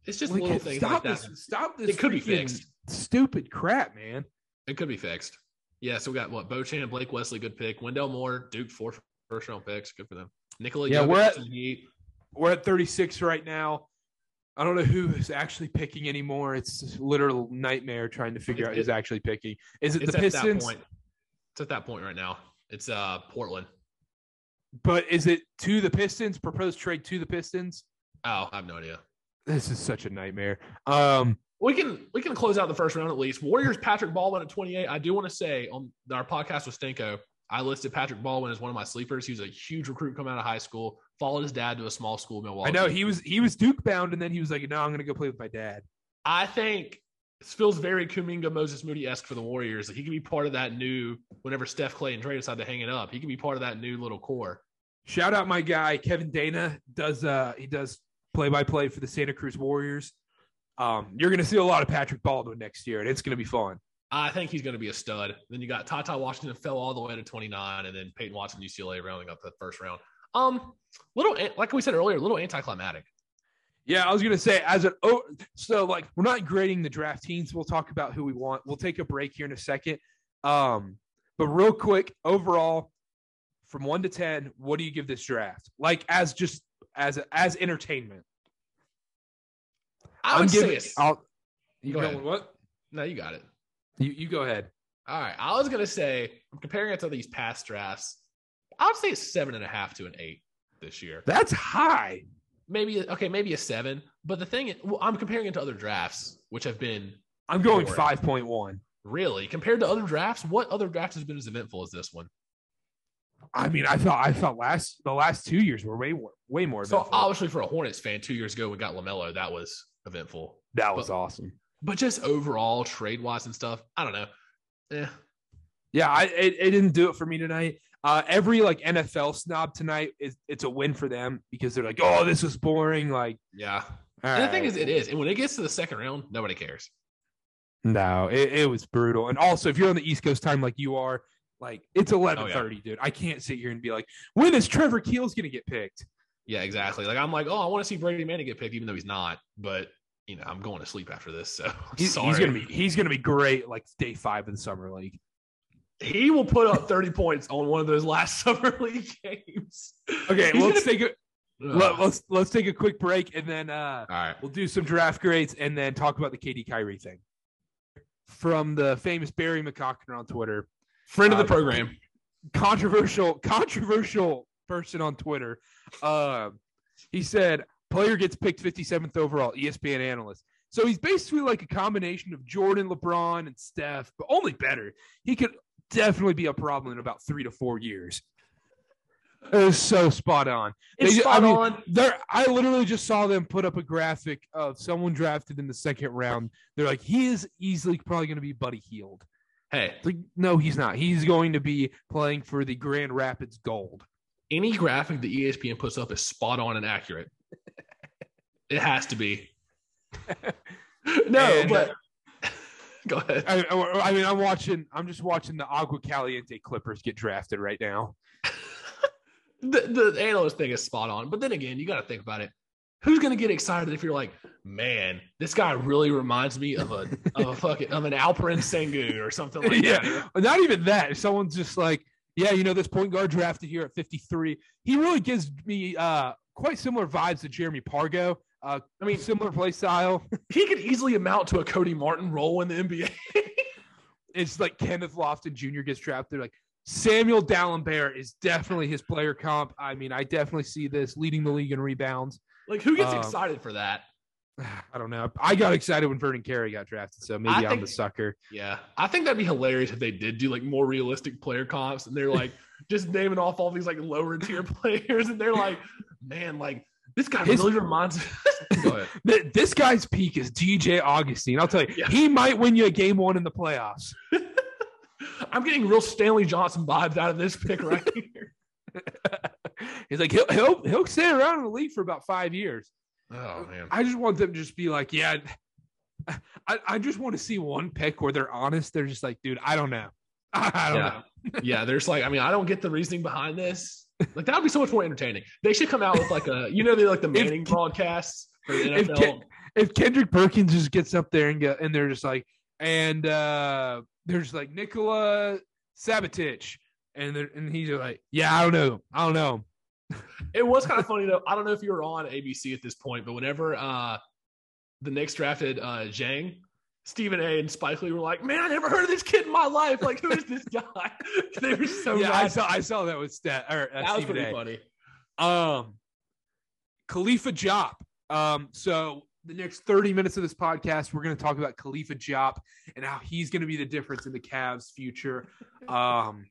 [0.06, 1.22] it's just Like, little things stop like this!
[1.26, 1.38] that.
[1.38, 1.90] Stop this!
[1.90, 2.66] It could be fixed.
[2.88, 4.24] Stupid crap, man.
[4.66, 5.36] It could be fixed.
[5.80, 7.80] Yeah, so we got what Sochan, and Blake Wesley, good pick.
[7.82, 8.94] Wendell Moore, Duke, four
[9.28, 10.30] first round picks, good for them.
[10.58, 11.38] Nikola Yeah, Jokic, we're at-
[12.34, 13.86] We're at 36 right now.
[14.56, 16.54] I don't know who is actually picking anymore.
[16.54, 19.56] It's a literal nightmare trying to figure It's- out who's actually picking.
[19.80, 20.64] Is it the at that Pistons?
[20.64, 20.80] point.
[21.54, 22.38] It's at that point right now.
[22.68, 23.66] It's uh Portland.
[24.84, 26.38] But is it to the Pistons?
[26.38, 27.84] Proposed trade to the Pistons?
[28.24, 29.00] Oh, I have no idea.
[29.50, 30.58] This is such a nightmare.
[30.86, 33.42] Um, We can we can close out the first round at least.
[33.42, 34.86] Warriors Patrick Baldwin at 28.
[34.88, 37.18] I do want to say on our podcast with Stenko,
[37.50, 39.26] I listed Patrick Baldwin as one of my sleepers.
[39.26, 41.00] He was a huge recruit coming out of high school.
[41.18, 42.68] Followed his dad to a small school in Milwaukee.
[42.68, 44.90] I know he was he was Duke bound, and then he was like, "No, I'm
[44.90, 45.82] going to go play with my dad."
[46.24, 46.98] I think
[47.40, 49.88] this feels very Kuminga Moses Moody esque for the Warriors.
[49.88, 51.16] Like he could be part of that new.
[51.42, 53.60] Whenever Steph Clay and Dre decide to hang it up, he could be part of
[53.62, 54.60] that new little core.
[55.06, 57.98] Shout out my guy Kevin Dana does uh he does
[58.40, 60.14] play by play for the Santa Cruz Warriors.
[60.79, 63.44] Um, you're gonna see a lot of Patrick Baldwin next year, and it's gonna be
[63.44, 63.79] fun.
[64.11, 65.37] I think he's going to be a stud.
[65.50, 68.35] Then you got Ty Ty Washington fell all the way to 29, and then Peyton
[68.35, 70.00] Watson UCLA rounding up the first round.
[70.35, 70.73] Um,
[71.14, 73.04] little like we said earlier, a little anticlimactic.
[73.85, 75.23] Yeah, I was gonna say as an oh,
[75.54, 77.52] so like we're not grading the draft teams.
[77.52, 78.62] We'll talk about who we want.
[78.64, 79.98] We'll take a break here in a second.
[80.44, 80.96] Um,
[81.37, 82.90] but real quick, overall,
[83.69, 85.71] from one to ten, what do you give this draft?
[85.79, 86.62] Like as just
[86.96, 88.23] as as entertainment.
[90.25, 90.79] I would giving.
[90.98, 91.25] I'll,
[91.83, 92.23] you Go ahead.
[92.23, 92.54] what?
[92.92, 93.42] no, you got it.
[93.98, 94.71] You you go ahead.
[95.08, 98.18] All right, I was gonna say I'm comparing it to these past drafts.
[98.79, 100.42] I would say it's seven and a half to an eight
[100.81, 101.23] this year.
[101.27, 102.25] That's high.
[102.68, 104.02] Maybe okay, maybe a seven.
[104.25, 107.12] But the thing, well, I'm comparing it to other drafts, which have been
[107.48, 108.81] I'm going five point one.
[109.04, 110.44] really compared to other drafts.
[110.44, 112.29] What other draft has been as eventful as this one?
[113.54, 116.66] I mean, I thought I thought last the last two years were way more way
[116.66, 116.85] more.
[116.85, 117.18] So eventful.
[117.18, 119.35] obviously, for a Hornets fan, two years ago we got LaMelo.
[119.35, 120.57] That was eventful.
[120.75, 121.53] that was but- awesome.
[121.83, 124.27] But just overall, trade wise and stuff, I don't know.
[124.92, 125.07] Eh.
[125.94, 127.79] Yeah, I it, it didn't do it for me tonight.
[128.05, 131.98] Uh, every like NFL snob tonight is it's a win for them because they're like,
[132.03, 133.09] oh, this was boring.
[133.09, 133.83] Like, Yeah.
[134.23, 135.09] And the thing is, it is.
[135.09, 136.90] And when it gets to the second round, nobody cares.
[137.85, 139.29] no, it, it was brutal.
[139.31, 141.23] And also, if you're on the East Coast time like you are,
[141.61, 142.79] like it's eleven Oh, yeah.
[142.85, 142.98] dude.
[143.01, 146.05] I can't sit here and be like, when is Trevor Keels gonna get picked?
[146.46, 147.04] Yeah, exactly.
[147.06, 149.04] Like I'm like, oh, I want to see Brady Manek get picked, even though he's
[149.04, 149.38] not.
[149.58, 149.88] But
[150.26, 151.50] you know, I'm going to sleep after this.
[151.50, 152.28] So He's, sorry.
[152.28, 155.18] he's gonna be he's gonna be great like day five of the summer league.
[156.00, 159.94] He will put up 30 points on one of those last summer league games.
[160.30, 161.10] Okay, He's let's gonna- take a
[161.62, 164.34] let, let's let's take a quick break and then uh All right.
[164.40, 167.18] We'll do some draft grades and then talk about the KD Kyrie thing.
[168.28, 170.68] From the famous Barry McCockner on Twitter,
[171.08, 171.96] Friend of the Uh, program.
[172.54, 175.58] controversial, controversial person on Twitter.
[176.02, 176.50] Uh,
[177.10, 180.44] he said, player gets picked 57th overall, ESPN analyst.
[180.71, 184.94] So he's basically like a combination of Jordan, LeBron, and Steph, but only better.
[185.25, 185.50] He could
[185.90, 188.23] definitely be a problem in about three to four years.
[189.52, 190.73] It was so spot on.
[190.98, 191.83] It's They- I spot mean, on.
[191.88, 195.75] There, I literally just saw them put up a graphic of someone drafted in the
[195.75, 196.50] second round.
[196.77, 199.25] They're like, he is easily probably going to be Buddy Hield.
[199.73, 200.96] Hey, like, no, he's not.
[200.96, 204.04] He's going to be playing for the Grand Rapids Gold.
[204.51, 207.31] Any graphic that ESPN puts up is spot on and accurate.
[208.69, 209.48] it has to be.
[211.29, 211.92] no, And, but
[213.09, 213.44] go ahead.
[213.46, 213.65] I,
[214.03, 214.87] I- mean, I'm watching.
[214.92, 218.17] I'm just watching the Agua Caliente Clippers get drafted right now.
[219.63, 221.31] the, the analyst thing is spot on.
[221.31, 222.51] But then again, you got to think about it.
[223.03, 224.31] Who's going to get excited if you're like,
[224.63, 229.19] man, this guy really reminds me of a of a fucking of an Alperen Sengun
[229.19, 230.01] or something like yeah,
[230.35, 230.42] that.
[230.42, 231.17] not even that.
[231.17, 232.05] Someone's just like,
[232.37, 234.58] yeah, you know, this point guard drafted here at 53.
[234.85, 238.37] He really gives me uh, quite similar vibes to Jeremy Pargo.
[238.62, 240.22] Uh, I mean, similar play style.
[240.48, 243.10] he could easily amount to a Cody Martin role in the NBA.
[244.35, 245.81] it's like Kenneth Lofton Jr.
[245.81, 246.40] gets drafted.
[246.40, 246.52] Like
[246.85, 249.72] Samuel Dalembert is definitely his player comp.
[249.78, 252.40] I mean, I definitely see this leading the league in rebounds.
[252.68, 254.02] like, who gets Um, excited for that?
[254.94, 255.31] I don't know.
[255.40, 258.37] I got excited when Vernon Carey got drafted, so maybe I I'm think- the sucker.
[258.50, 262.06] Yeah, I think that'd be hilarious if they did do like more realistic player comps,
[262.06, 262.52] and they're like
[262.90, 265.79] just naming off all these like lower tier players, and they're like,
[266.27, 266.85] man, like
[267.17, 268.19] this guy His- really reminds.
[268.83, 268.90] Go
[269.25, 269.52] ahead.
[269.52, 271.58] This guy's peak is DJ Augustin.
[271.58, 272.08] I'll tell you, Yeah.
[272.08, 274.15] he might win you a game one in the playoffs.
[275.52, 278.54] I'm getting real Stanley Johnson vibes out of this pick right here.
[280.08, 282.90] He's like he'll he'll he'll stay around in the league for about five years.
[283.33, 285.37] Oh man, I just want them to just be like, yeah.
[286.68, 288.92] I, I just want to see one pick where they're honest.
[288.92, 290.08] They're just like, dude, I don't know.
[290.52, 291.22] I don't Yeah.
[291.54, 291.60] know.
[291.62, 291.85] yeah.
[291.85, 294.06] There's like, I mean, I don't get the reasoning behind this.
[294.35, 295.42] Like that would be so much more entertaining.
[295.62, 298.74] They should come out with like a, you know, they like the Manning broadcasts for
[298.74, 299.16] the if NFL.
[299.16, 299.40] Ken-
[299.76, 302.44] If Kendrick Perkins just gets up there and get, and they're just like,
[302.81, 305.58] and uh there's like Nikola
[305.98, 306.76] Sabatich,
[307.14, 309.64] and they're, and he's like, yeah, I don't know, I don't know.
[310.55, 311.42] It was kind of funny though.
[311.46, 314.19] I don't know if you were on ABC at this point, but whenever uh
[315.03, 316.57] the Knicks drafted uh Dieng,
[317.05, 317.61] Stephen A.
[317.61, 320.03] and Spike Lee were like, "Man, I never heard of this kid in my life.
[320.03, 321.13] Like, who is this guy?"
[321.61, 324.25] they were so yeah, I saw I saw that with Stat or uh, that was
[324.25, 324.53] pretty A.
[324.53, 324.79] funny.
[325.38, 325.94] Um,
[327.09, 327.94] Khalifa Diop.
[328.29, 332.15] Um, so the next 30 minutes of this podcast, we're going to talk about Khalifa
[332.15, 332.59] Diop
[332.94, 335.48] and how he's going to be the difference in the Cavs' future.
[335.88, 336.44] Um,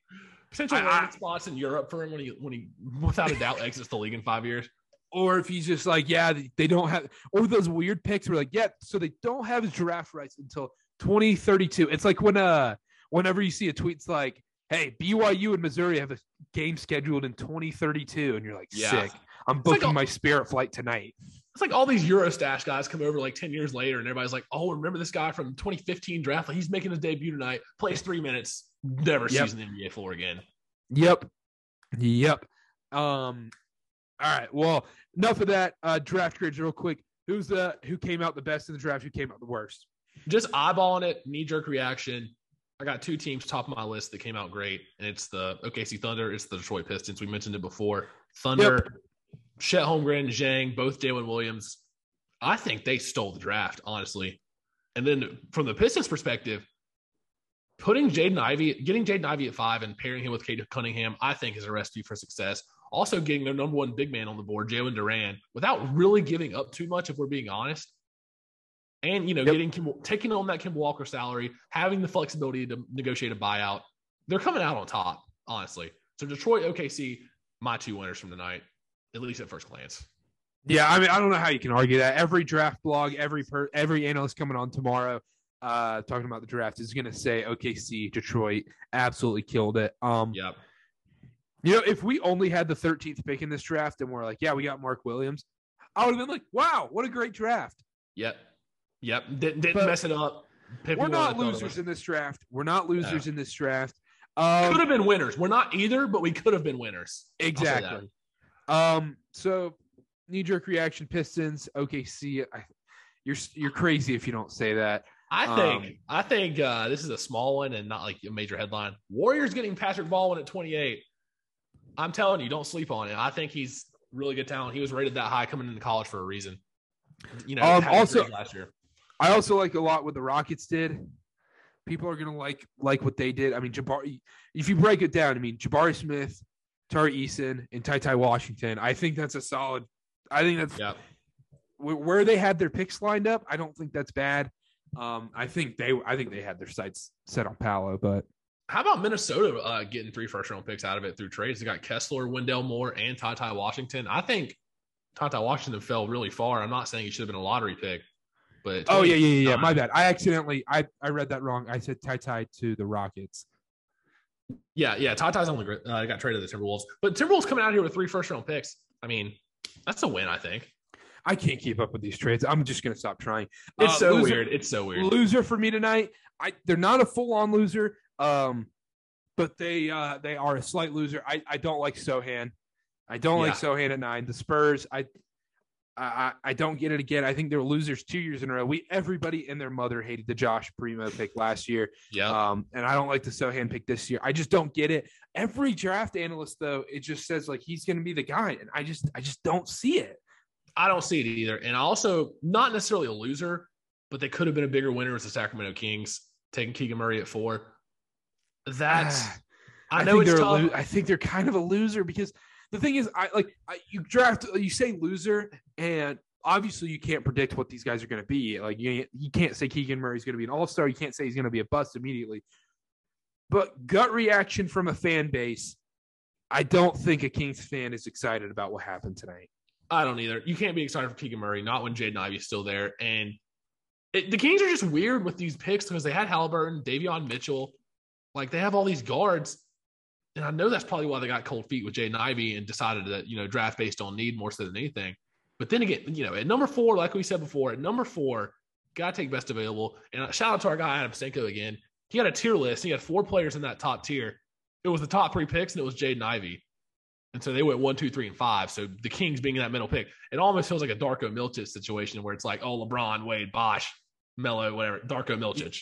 [0.52, 2.68] Potential I- I- spots in Europe for him when he when he
[3.02, 4.68] without a doubt exits the league in five years.
[5.12, 8.50] or if he's just like, yeah, they don't have, or those weird picks were like,
[8.52, 10.70] yeah, so they don't have his draft rights until
[11.00, 11.90] 2032.
[11.90, 12.76] It's like when, uh,
[13.10, 16.18] whenever you see a tweet, it's like, hey, BYU and Missouri have a
[16.54, 18.92] game scheduled in 2032, and you're like, Yeah.
[18.92, 19.12] sick.
[19.48, 21.16] I'm like booking a- my Spirit flight tonight.
[21.56, 24.46] It's like all these Eurostash guys come over like 10 years later, and everybody's like,
[24.52, 26.48] oh, remember this guy from 2015 draft?
[26.50, 29.50] Like, he's making his debut tonight, plays three minutes, never Yep.
[29.50, 30.42] sees an NBA floor again.
[30.92, 31.26] Yep.
[31.98, 32.46] Yep.
[32.92, 33.50] Um,
[34.22, 34.54] all right.
[34.54, 35.76] Well, enough of that.
[35.84, 37.04] Uh, draft grades real quick.
[37.28, 39.04] Who's the who came out the best in the draft?
[39.04, 39.86] Who came out the worst?
[40.28, 42.30] Just eyeballing it, knee jerk reaction.
[42.82, 45.58] I got two teams top of my list that came out great, and it's the
[45.64, 47.20] OKC Thunder, it's the Detroit Pistons.
[47.22, 48.08] We mentioned it before.
[48.38, 49.02] Thunder,
[49.60, 51.78] Chet Holmgren, Dieng, both Jalen Williams.
[52.42, 54.42] I think they stole the draft, honestly.
[54.96, 56.66] And then from the Pistons perspective,
[57.80, 61.34] putting Jaden Ivey, getting Jaden Ivey at five and pairing him with Cade Cunningham, I
[61.34, 62.62] think is a recipe for success.
[62.92, 66.56] Also, getting their number one big man on the board, Jalen Duren, without really giving
[66.56, 67.94] up too much, if we're being honest.
[69.04, 69.52] And you know, Yep.
[69.54, 73.82] getting Kim, taking on that Kemba Walker salary, having the flexibility to negotiate a buyout,
[74.28, 75.92] they're coming out on top, honestly.
[76.20, 77.22] So Detroit, OKC,
[77.62, 78.62] my two winners from tonight,
[79.16, 80.06] at least at first glance.
[80.66, 82.18] Yeah, I mean, I don't know how you can argue that.
[82.18, 85.22] Every draft blog, every per, every analyst coming on tomorrow,
[85.62, 89.96] uh, talking about the draft is going to say OKC, Detroit, absolutely killed it.
[90.02, 90.56] Um, Yep.
[91.62, 94.38] You know, if we only had the 13th pick in this draft and we're like,
[94.40, 95.44] yeah, we got Mark Williams,
[95.94, 97.84] I would have been like, wow, what a great draft.
[98.16, 98.38] Yep.
[99.02, 99.24] Yep.
[99.40, 100.46] Didn't, didn't mess it up.
[100.84, 102.46] Picked We're not I thought it losers in this draft.
[102.50, 103.96] We're not losers in this draft.
[104.38, 105.38] Um, could have been winners.
[105.38, 107.26] We're not either, but we could have been winners.
[107.42, 107.78] I'll say that.
[107.78, 108.10] exactly.
[108.70, 109.76] Um, so
[110.30, 112.46] knee jerk reaction, Pistons, OKC.
[112.54, 112.64] I,
[113.26, 115.06] you're you're crazy if you don't say that.
[115.32, 118.32] I think Um, I think uh, this is a small one and not like a
[118.32, 118.96] major headline.
[119.10, 121.04] Warriors getting Patrick Baldwin at 28.
[121.98, 123.16] I'm telling you, don't sleep on it.
[123.18, 124.74] I think he's really good talent.
[124.74, 126.58] He was rated that high coming into college for a reason.
[127.46, 128.72] You know, Um, also- last year.
[129.20, 130.98] I also like a lot what the Rockets did.
[131.86, 133.52] People are gonna like like what they did.
[133.54, 134.22] I mean, Jabari.
[134.56, 136.42] If you break it down, I mean, Jabari Smith,
[136.90, 138.80] Tari Eason, and Ty Ty Washington.
[138.80, 139.84] I think that's a solid.
[140.32, 140.94] I think that's Yeah.
[141.78, 143.44] where they had their picks lined up.
[143.50, 144.50] I don't think that's bad.
[144.98, 145.94] Um, I think they.
[146.06, 148.26] I think they had their sights set on Paolo, but
[148.68, 151.60] How about Minnesota uh, getting three first round picks out of it through trades?
[151.60, 154.08] They got Kessler, Wendell Moore, and Ty Ty Washington.
[154.08, 154.56] I think
[155.16, 156.62] Ty Ty Washington fell really far.
[156.62, 158.02] I'm not saying he should have been a lottery pick,
[158.64, 159.56] but oh yeah, yeah, yeah, yeah.
[159.58, 159.90] My bad.
[159.94, 160.64] I accidentally.
[160.68, 161.68] I I read that wrong.
[161.70, 163.46] I said Ty Ty to the Rockets.
[164.76, 165.14] Yeah, yeah.
[165.14, 165.66] Ty Ty's only.
[165.86, 168.48] Uh, got traded to the Timberwolves, but Timberwolves coming out here with three first round
[168.48, 168.78] picks.
[169.04, 169.34] I mean,
[169.86, 170.28] that's a win.
[170.28, 170.72] I think
[171.30, 172.44] I can't keep up with these trades.
[172.44, 173.48] I'm just gonna stop trying.
[173.80, 174.48] it's Uh, so loser- weird.
[174.48, 175.04] It's so weird.
[175.06, 176.10] loser for me tonight.
[176.40, 178.66] I they're not a full on loser, um,
[179.38, 181.22] but they uh they are a slight loser.
[181.28, 182.50] I I don't like Sochan.
[183.08, 184.26] I don't like Sochan at nine.
[184.26, 185.06] The Spurs, I.
[185.98, 187.26] I, I I don't get it again.
[187.26, 188.66] I think they're losers two years in a row.
[188.66, 192.86] We everybody and their mother hated the Josh Primo pick last year, Yeah, um, and
[192.86, 194.20] I don't like the Sochan pick this year.
[194.24, 195.10] I just don't get it.
[195.36, 198.70] Every draft analyst though, it just says like he's going to be the guy, and
[198.74, 200.16] I just I just don't see it.
[200.80, 201.58] I don't see it either.
[201.58, 203.68] And also, not necessarily a loser,
[204.10, 206.22] but they could have been a bigger winner as the Sacramento Kings
[206.54, 207.74] taking Keegan Murray at four.
[208.66, 209.38] That's Ah.
[209.92, 210.62] I know think it's they're tough.
[210.64, 212.32] lo- I think they're kind of a loser because
[212.72, 217.24] the thing is, I like I, you draft, you say loser, and obviously you can't
[217.26, 218.60] predict what these guys are going to be.
[218.60, 220.88] Like you, you can't say Keegan Murray's going to be an All Star.
[220.88, 222.44] You can't say he's going to be a bust immediately.
[223.50, 225.76] But gut reaction from a fan base,
[226.52, 229.50] I don't think a Kings fan is excited about what happened tonight.
[229.92, 230.42] I don't either.
[230.46, 232.94] You can't be excited for Keegan Murray, not when Jaden Ivey's still there.
[233.00, 233.34] And
[234.14, 237.74] it, the Kings are just weird with these picks because they had Halliburton, Davion Mitchell.
[238.36, 239.58] Like they have all these guards.
[240.36, 243.06] And I know that's probably why they got cold feet with Jaden Ivey and decided
[243.06, 245.16] to, you know, draft based on need more so than anything.
[245.58, 248.54] But then again, you know, at number four, like we said before, at number four,
[248.96, 249.98] got to take best available.
[250.14, 251.78] And shout out to our guy, Adam Senko again.
[252.10, 252.84] He had a tier list.
[252.84, 254.40] He had four players in that top tier.
[254.84, 256.64] It was the top three picks, and it was Jaden Ivey.
[257.34, 258.72] And so they went one, two, three, and five.
[258.72, 261.68] So the Kings being in that middle pick, it almost feels like a Darko Milicic
[261.68, 263.92] situation where it's like, oh, LeBron, Wade, Bosh,
[264.38, 265.80] Melo, whatever, Darko Milicic.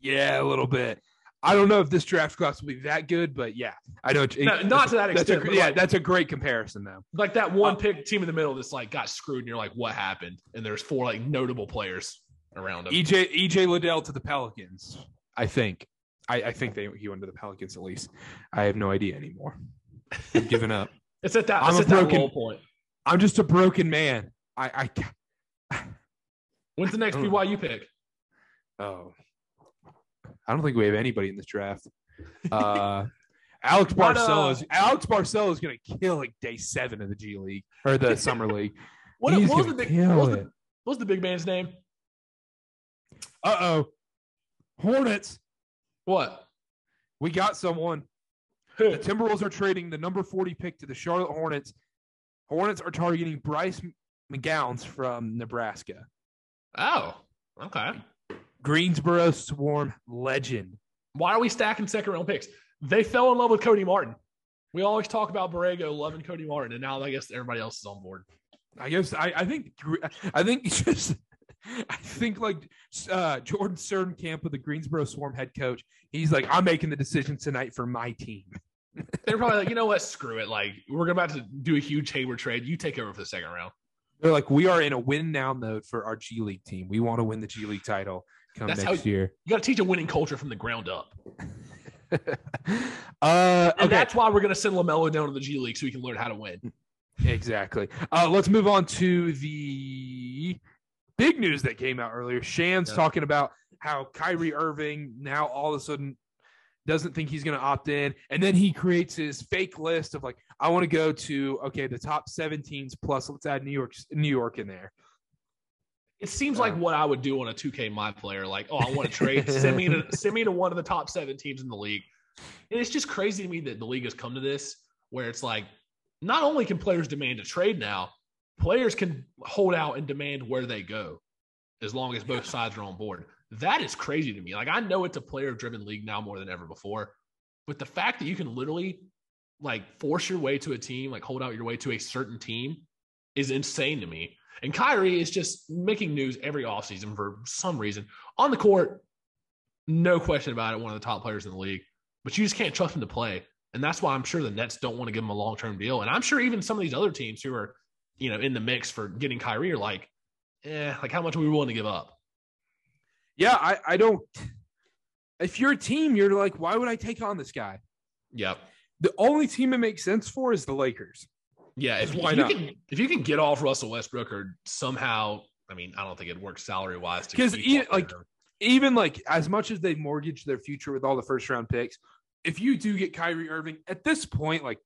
[0.00, 0.98] Yeah, a little bit.
[1.42, 4.26] I don't know if this draft class will be that good, but yeah, I know.
[4.38, 7.04] No, not to that that's extent, A, yeah, like- that's a great comparison, though.
[7.12, 9.56] Like that one Uh, pick team in the middle that's like got screwed, and you're
[9.56, 10.40] like, what happened?
[10.54, 12.22] And there's four like notable players
[12.56, 12.94] around them.
[12.94, 14.98] EJ EJ Liddell to the Pelicans.
[15.36, 15.86] I think.
[16.28, 18.10] I, I think they he went to the Pelicans at least.
[18.52, 19.56] I have no idea anymore.
[20.34, 20.90] I've given up.
[21.22, 22.60] It's at that, I'm it's a at broken- low point.
[23.04, 24.30] I'm just a broken man.
[24.56, 24.88] I
[25.72, 25.84] I
[26.76, 27.16] When's the next.
[27.16, 27.82] BYU pick?
[28.78, 29.12] oh.
[30.46, 31.88] I don't think we have anybody in this draft.
[32.52, 33.06] Uh
[33.64, 34.14] Alex not?
[34.16, 37.98] Barcelo Alex Barcelo is going to kill like day seven of the G League or
[37.98, 38.74] the summer league.
[39.18, 39.98] What, what was the big?
[40.08, 40.50] What was the, what
[40.92, 41.68] was the big man's name?
[43.42, 43.86] Uh oh,
[44.80, 45.40] Hornets.
[46.04, 46.44] What?
[47.18, 48.04] We got someone.
[48.78, 48.90] Who?
[48.90, 51.72] The Timberwolves are trading the number 40 pick to the Charlotte Hornets.
[52.48, 53.80] Hornets are targeting Bryce
[54.32, 56.06] McGowns from Nebraska.
[56.76, 57.14] Oh,
[57.62, 57.92] okay.
[58.62, 60.76] Greensboro Swarm legend.
[61.14, 62.46] Why are we stacking second round picks?
[62.82, 64.14] They fell in love with Cody Martin.
[64.72, 67.86] We always talk about Borrego loving Cody Martin, and now I guess everybody else is
[67.86, 68.24] on board.
[68.78, 69.72] I guess I, I think
[70.34, 71.16] I think just
[71.88, 72.68] I think like
[73.10, 75.82] uh, Jordan Surenkamp with the Greensboro Swarm head coach.
[76.12, 78.44] He's like, I'm making the decision tonight for my team.
[79.26, 80.00] They're probably like, you know what?
[80.02, 80.48] Screw it.
[80.48, 82.64] Like, we're about to do a huge Hayward trade.
[82.64, 83.72] You take over for the second round.
[84.20, 86.88] They're like, we are in a win now mode for our G League team.
[86.88, 88.24] We want to win the G League title
[88.56, 89.32] come That's next how- year.
[89.44, 91.12] You got to teach a winning culture from the ground up.
[92.12, 92.18] uh,
[93.22, 93.86] And okay.
[93.88, 96.00] that's why we're going to send LaMelo down to the G League so he can
[96.02, 96.72] learn how to win.
[97.24, 97.88] Exactly.
[98.12, 100.58] Uh, let's move on to the
[101.18, 102.42] big news that came out earlier.
[102.42, 102.96] Shan's Yeah.
[102.96, 106.16] talking about how Kyrie Irving now all of a sudden
[106.86, 110.22] doesn't think he's going to opt in, and then he creates his fake list of
[110.22, 113.92] like, I want to go to okay the top 17s plus let's add New York
[114.12, 114.92] New York in there.
[116.20, 118.46] It seems like uh, what I would do on a 2K my player.
[118.46, 119.50] Like, oh, I want to trade.
[119.50, 122.02] send me to send me to one of the top seven teams in the league.
[122.70, 124.76] And it's just crazy to me that the league has come to this
[125.10, 125.64] where it's like,
[126.22, 128.10] not only can players demand a trade now,
[128.58, 131.20] players can hold out and demand where they go
[131.82, 133.24] as long as both sides are on board.
[133.52, 134.54] That is crazy to me.
[134.54, 137.12] Like, I know it's a player driven league now more than ever before,
[137.66, 139.00] but the fact that you can literally
[139.60, 142.38] like force your way to a team, like hold out your way to a certain
[142.38, 142.76] team
[143.34, 144.36] is insane to me.
[144.62, 148.06] And Kyrie is just making news every offseason for some reason.
[148.38, 149.02] On the court,
[149.86, 151.82] no question about it, one of the top players in the league.
[152.24, 153.44] But you just can't trust him to play.
[153.74, 155.76] And that's why I'm sure the Nets don't want to give him a long term
[155.78, 156.00] deal.
[156.00, 157.74] And I'm sure even some of these other teams who are,
[158.16, 160.08] you know, in the mix for getting Kyrie are like,
[160.64, 162.15] eh, like how much are we willing to give up?
[163.36, 164.20] Yeah, I, I don't.
[165.38, 167.80] If you're a team, you're like, why would I take on this guy?
[168.32, 168.58] Yep.
[169.00, 171.26] The only team it makes sense for is the Lakers.
[171.76, 172.50] Yeah, if, Why if you not?
[172.50, 176.30] can if you can get off Russell Westbrook or somehow, I mean, I don't think
[176.30, 178.24] it works salary wise because keep e- like, there.
[178.60, 181.98] Even like as much as they mortgage their future with all the first round picks,
[182.44, 184.78] if you do get Kyrie Irving at this point, like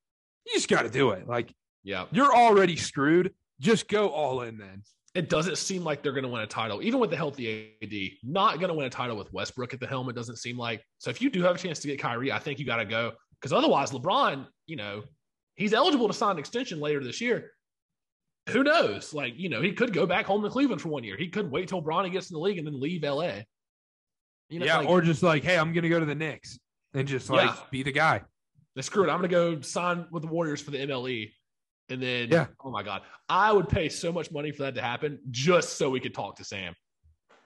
[0.44, 1.28] you just got to do it.
[1.28, 3.32] Like yeah, you're already screwed.
[3.60, 4.82] Just go all in then.
[5.14, 7.92] It doesn't seem like they're going to win a title, even with the healthy AD.
[8.22, 10.08] Not going to win a title with Westbrook at the helm.
[10.08, 10.82] It doesn't seem like.
[10.98, 12.84] So if you do have a chance to get Kyrie, I think you got to
[12.84, 15.02] go because otherwise, LeBron, you know,
[15.56, 17.50] he's eligible to sign an extension later this year.
[18.50, 19.12] Who knows?
[19.12, 21.16] Like, you know, he could go back home to Cleveland for one year.
[21.16, 23.40] He could wait till Bronny gets in the league and then leave LA.
[24.48, 26.58] You know, yeah, like, or just like, hey, I'm gonna go to the Knicks
[26.94, 27.56] and just like Yeah.
[27.70, 28.22] be the guy.
[28.80, 29.10] Screw it.
[29.10, 31.30] I'm going to go sign with the Warriors for the MLE.
[31.90, 32.46] And then, Yeah.
[32.64, 35.90] oh my God, I would pay so much money for that to happen just so
[35.90, 36.74] we could talk to Sam.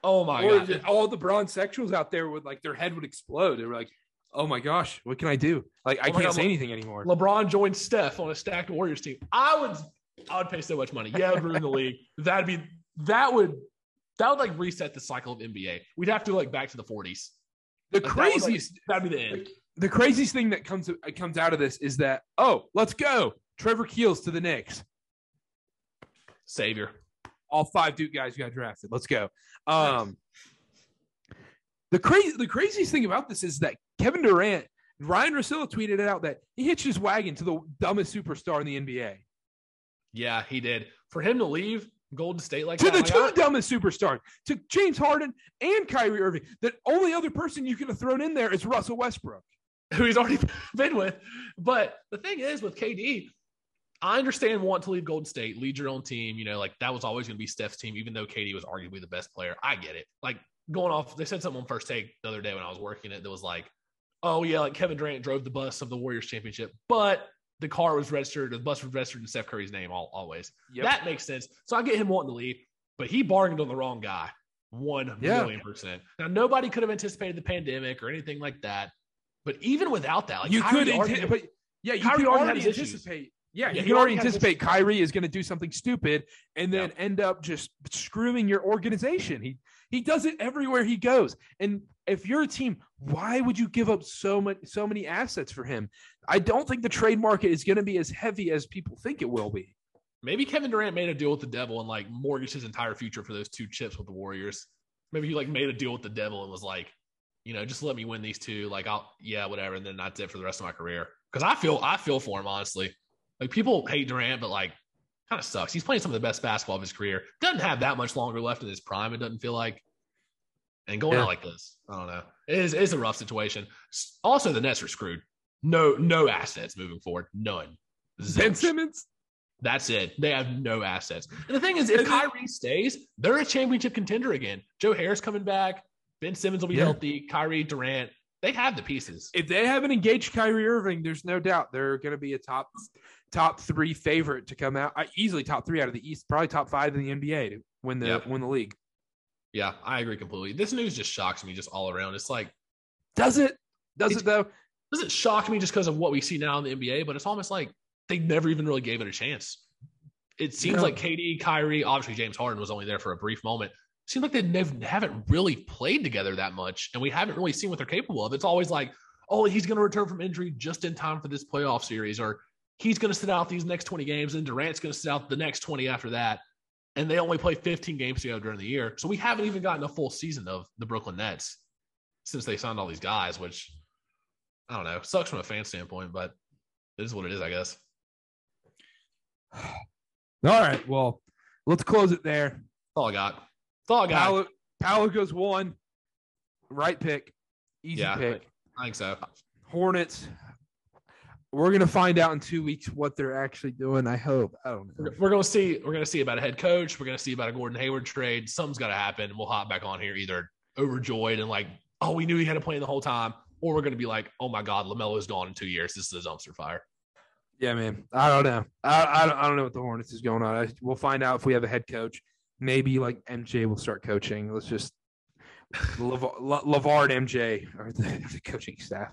[0.02, 0.82] Oh my or God.
[0.86, 3.56] all the bronze sexuals out there would like their head would explode.
[3.56, 3.90] They were like,
[4.34, 5.64] oh my gosh, what can I do?
[5.86, 7.04] Like I Oh my can't God, say Le- anything anymore.
[7.06, 9.16] LeBron joined Steph on a stacked Warriors team.
[9.32, 9.76] I would,
[10.28, 11.10] I would pay so much money.
[11.16, 11.96] Yeah, it would ruin the league.
[12.18, 12.60] That'd be,
[12.98, 13.54] that would,
[14.18, 15.80] that would like reset the cycle of NBA.
[15.96, 17.30] We'd have to like back to the 40s.
[17.92, 19.48] The Like, that would, like- craziest, That'd be the end.
[19.76, 23.84] the craziest thing that comes comes out of this is that oh, let's go, Trevor
[23.84, 24.84] Keels to the Knicks.
[26.44, 26.90] Savior.
[27.50, 28.90] All five Duke guys got drafted.
[28.92, 29.28] Let's go.
[29.66, 30.16] Um,
[31.90, 34.66] the crazy, the craziest thing about this is that Kevin Durant,
[35.00, 38.66] Ryen Russillo tweeted it out that he hitched his wagon to the dumbest superstar in
[38.66, 39.16] the NBA.
[40.12, 40.86] Yeah, he did.
[41.10, 44.58] For him to leave Golden State like to that, the two I- dumbest superstars, to
[44.68, 46.42] James Harden and Kyrie Irving.
[46.60, 49.42] The only other person you could have thrown in there is Russell Westbrook.
[49.94, 50.38] who he's already
[50.76, 51.14] been with.
[51.58, 53.28] But the thing is, with KD,
[54.02, 56.36] I understand want to leave Golden State, lead your own team.
[56.36, 58.64] You know, like that was always going to be Steph's team, even though KD was
[58.64, 59.56] arguably the best player.
[59.62, 60.06] I get it.
[60.22, 60.38] Like
[60.70, 63.12] going off, they said something on first take the other day when I was working
[63.12, 63.64] it that was like,
[64.22, 67.28] oh, yeah, like Kevin Durant drove the bus of the Warriors championship, but
[67.60, 70.50] the car was registered, the bus was registered in Steph Curry's name all, always.
[70.82, 71.46] That makes sense.
[71.66, 72.56] So I get him wanting to leave,
[72.98, 74.28] but he bargained on the wrong guy.
[74.70, 75.40] One Yeah.
[75.42, 76.02] million percent.
[76.18, 78.90] Now nobody could have anticipated the pandemic or anything like that.
[79.44, 81.42] But even without that, like you Kyrie could, already- anti- but
[81.84, 83.06] yeah, you Kyrie could already already had his issues.
[83.54, 84.68] Yeah, Yeah, you can already already had his anticipate issues.
[84.68, 86.24] Kyrie is going to do something stupid
[86.56, 89.40] and then end up just screwing your organization.
[89.40, 89.58] He
[89.90, 91.36] he does it everywhere he goes.
[91.60, 95.52] And if you're a team, why would you give up so much so many assets
[95.52, 95.88] for him?
[96.28, 99.22] I don't think the trade market is going to be as heavy as people think
[99.22, 99.74] it will be.
[100.22, 103.22] maybe Kevin Durant made a deal with the devil and like mortgaged his entire future
[103.22, 104.66] for those two chips with the Warriors.
[105.12, 106.88] Maybe he like made a deal with the devil and was like,
[107.44, 108.68] you know, just let me win these two.
[108.68, 111.06] Like I'll yeah, whatever, and then that's it for the rest of my career.
[111.32, 112.92] Because I feel I feel for him honestly.
[113.40, 114.72] Like people hate Durant, but like
[115.28, 115.72] kind of sucks.
[115.72, 117.22] He's playing some of the best basketball of his career.
[117.40, 119.12] Doesn't have that much longer left in his prime.
[119.14, 119.82] It doesn't feel like.
[120.86, 121.22] And going Yeah.
[121.22, 122.22] out like this, I don't know.
[122.46, 123.66] It is it's a rough situation.
[124.22, 125.22] Also, the Nets are screwed.
[125.62, 127.26] No, no assets moving forward.
[127.32, 127.76] None.
[128.36, 129.06] Ben Simmons,
[129.62, 130.20] That's it.
[130.20, 131.26] They have no assets.
[131.48, 134.60] And the thing is, if And then- Kyrie stays, they're a championship contender again.
[134.78, 135.84] Joe Harris coming back.
[136.20, 136.84] Ben Simmons will be Yeah.
[136.84, 137.20] healthy.
[137.22, 138.10] Kyrie Durant.
[138.42, 139.30] They have the pieces.
[139.32, 142.70] if they haven't engaged Kyrie Irving, there's no doubt they're going to be a top
[143.34, 144.92] top three favorite to come out.
[145.16, 147.98] Easily top three out of the East, probably top five in the NBA to win
[147.98, 148.26] the Yep.
[148.28, 148.74] win the league.
[149.52, 150.52] Yeah, I agree completely.
[150.52, 152.14] This news just shocks me just all around.
[152.14, 152.50] It's like,
[153.16, 153.56] Does it?
[153.96, 154.46] Does It's- it though?
[154.92, 157.14] Does it shock me just because of what we see now in the NBA, but
[157.16, 157.70] it's almost like
[158.08, 159.64] they never even really gave it a chance.
[160.38, 160.82] It seems Yeah.
[160.82, 163.70] like KD, Kyrie, obviously James Harden was only there for a brief moment.
[163.72, 167.52] It seems like they never haven't really played together that much, and we haven't really
[167.52, 168.32] seen what they're capable of.
[168.32, 168.92] It's always like,
[169.28, 172.40] oh, he's going to return from injury just in time for this playoff series, or
[172.78, 175.28] he's going to sit out these next 20 games, and Durant's going to sit out
[175.28, 176.40] the next 20 after that.
[176.96, 178.94] And they only play 15 games together during the year.
[178.98, 181.58] So we haven't even gotten a full season of the Brooklyn Nets
[182.24, 183.72] since they signed all these guys, which
[184.68, 185.00] I don't know.
[185.02, 186.32] Sucks from a fan standpoint, but
[186.98, 187.76] it is what it is, I guess.
[189.54, 190.86] All right.
[190.88, 191.20] Well,
[191.66, 192.48] let's close it there.
[192.50, 192.60] That's
[192.96, 193.42] all I got.
[193.88, 194.24] Thought guy.
[194.24, 194.46] Paolo,
[194.80, 195.74] Paolo goes one.
[196.70, 197.32] Right pick.
[197.82, 198.16] Easy Yeah.
[198.16, 198.46] pick.
[198.78, 199.16] I think so.
[199.64, 200.28] Hornets.
[201.54, 204.06] We're gonna find out in two weeks what they're actually doing.
[204.06, 204.56] I hope.
[204.64, 205.10] I don't know.
[205.18, 205.80] We're, gonna see.
[205.84, 206.98] We're gonna see about a head coach.
[206.98, 208.48] We're gonna see about a Gordon Hayward trade.
[208.50, 209.30] Something's got to happen.
[209.36, 211.68] We'll hop back on here either overjoyed and like,
[212.00, 214.30] oh, we knew he had a plan the whole time, or we're gonna be like,
[214.40, 215.94] oh my god, LaMelo's gone in two years.
[215.94, 216.82] This is a dumpster fire.
[217.60, 218.04] Yeah, man.
[218.12, 218.64] I don't know.
[218.82, 220.56] I, I, don't, I don't know what the Hornets is going on.
[220.56, 222.20] I, we'll find out if we have a head coach.
[222.58, 224.52] Maybe like MJ will start coaching.
[224.52, 224.92] Let's just
[225.98, 228.02] Lav- La- Lavard MJ or the,
[228.32, 229.12] the coaching staff.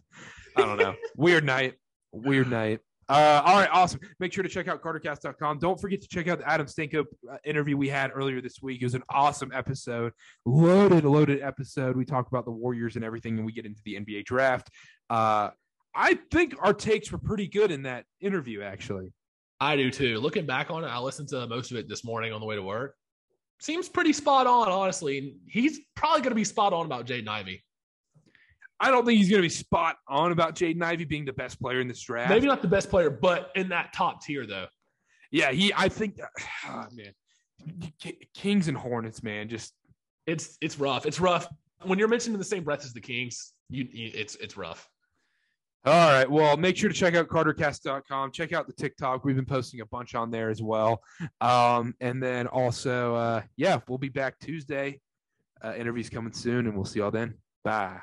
[0.58, 0.96] I don't know.
[1.16, 1.76] Weird night.
[2.12, 2.80] Weird night.
[3.10, 4.00] Uh, all right, awesome.
[4.22, 5.60] Make sure to check out cartercast.com.
[5.60, 8.82] Don't forget to check out the Adam Stanko uh, interview we had earlier this week.
[8.82, 10.14] It was an awesome episode,
[10.46, 11.98] loaded, loaded episode.
[11.98, 14.70] We talk about the Warriors and everything, and we get into the NBA draft.
[15.10, 15.50] Uh,
[15.94, 19.12] I think our takes were pretty good in that interview, actually.
[19.60, 20.20] I do too.
[20.20, 22.56] Looking back on it, I listened to most of it this morning on the way
[22.56, 22.96] to work.
[23.60, 25.36] Seems pretty spot on, honestly.
[25.48, 27.62] He's probably going to be spot on about Jaden Ivey.
[28.82, 31.62] I don't think he's going to be spot on about Jaden Ivey being the best
[31.62, 32.30] player in this draft.
[32.32, 34.66] Maybe not the best player, but in that top tier, though.
[35.32, 35.72] Yeah, he.
[35.76, 36.20] I think.
[36.66, 37.14] ah, man,
[38.34, 39.74] Kings and Hornets, man, just
[40.26, 41.06] It's it's rough.
[41.06, 41.48] It's rough
[41.84, 43.54] when you're mentioned in the same breath as the Kings.
[43.70, 44.90] You, you it's it's rough.
[45.84, 46.30] All right.
[46.30, 48.32] Well, make sure to check out cartercast.com.
[48.32, 49.26] Check out the TikTok.
[49.26, 51.02] We've been posting a bunch on there as well.
[51.40, 55.00] Um, and then also, uh, yeah, we'll be back Tuesday.
[55.64, 57.36] Uh, interviews coming soon, and we'll see y'all then.
[57.64, 58.00] Bye.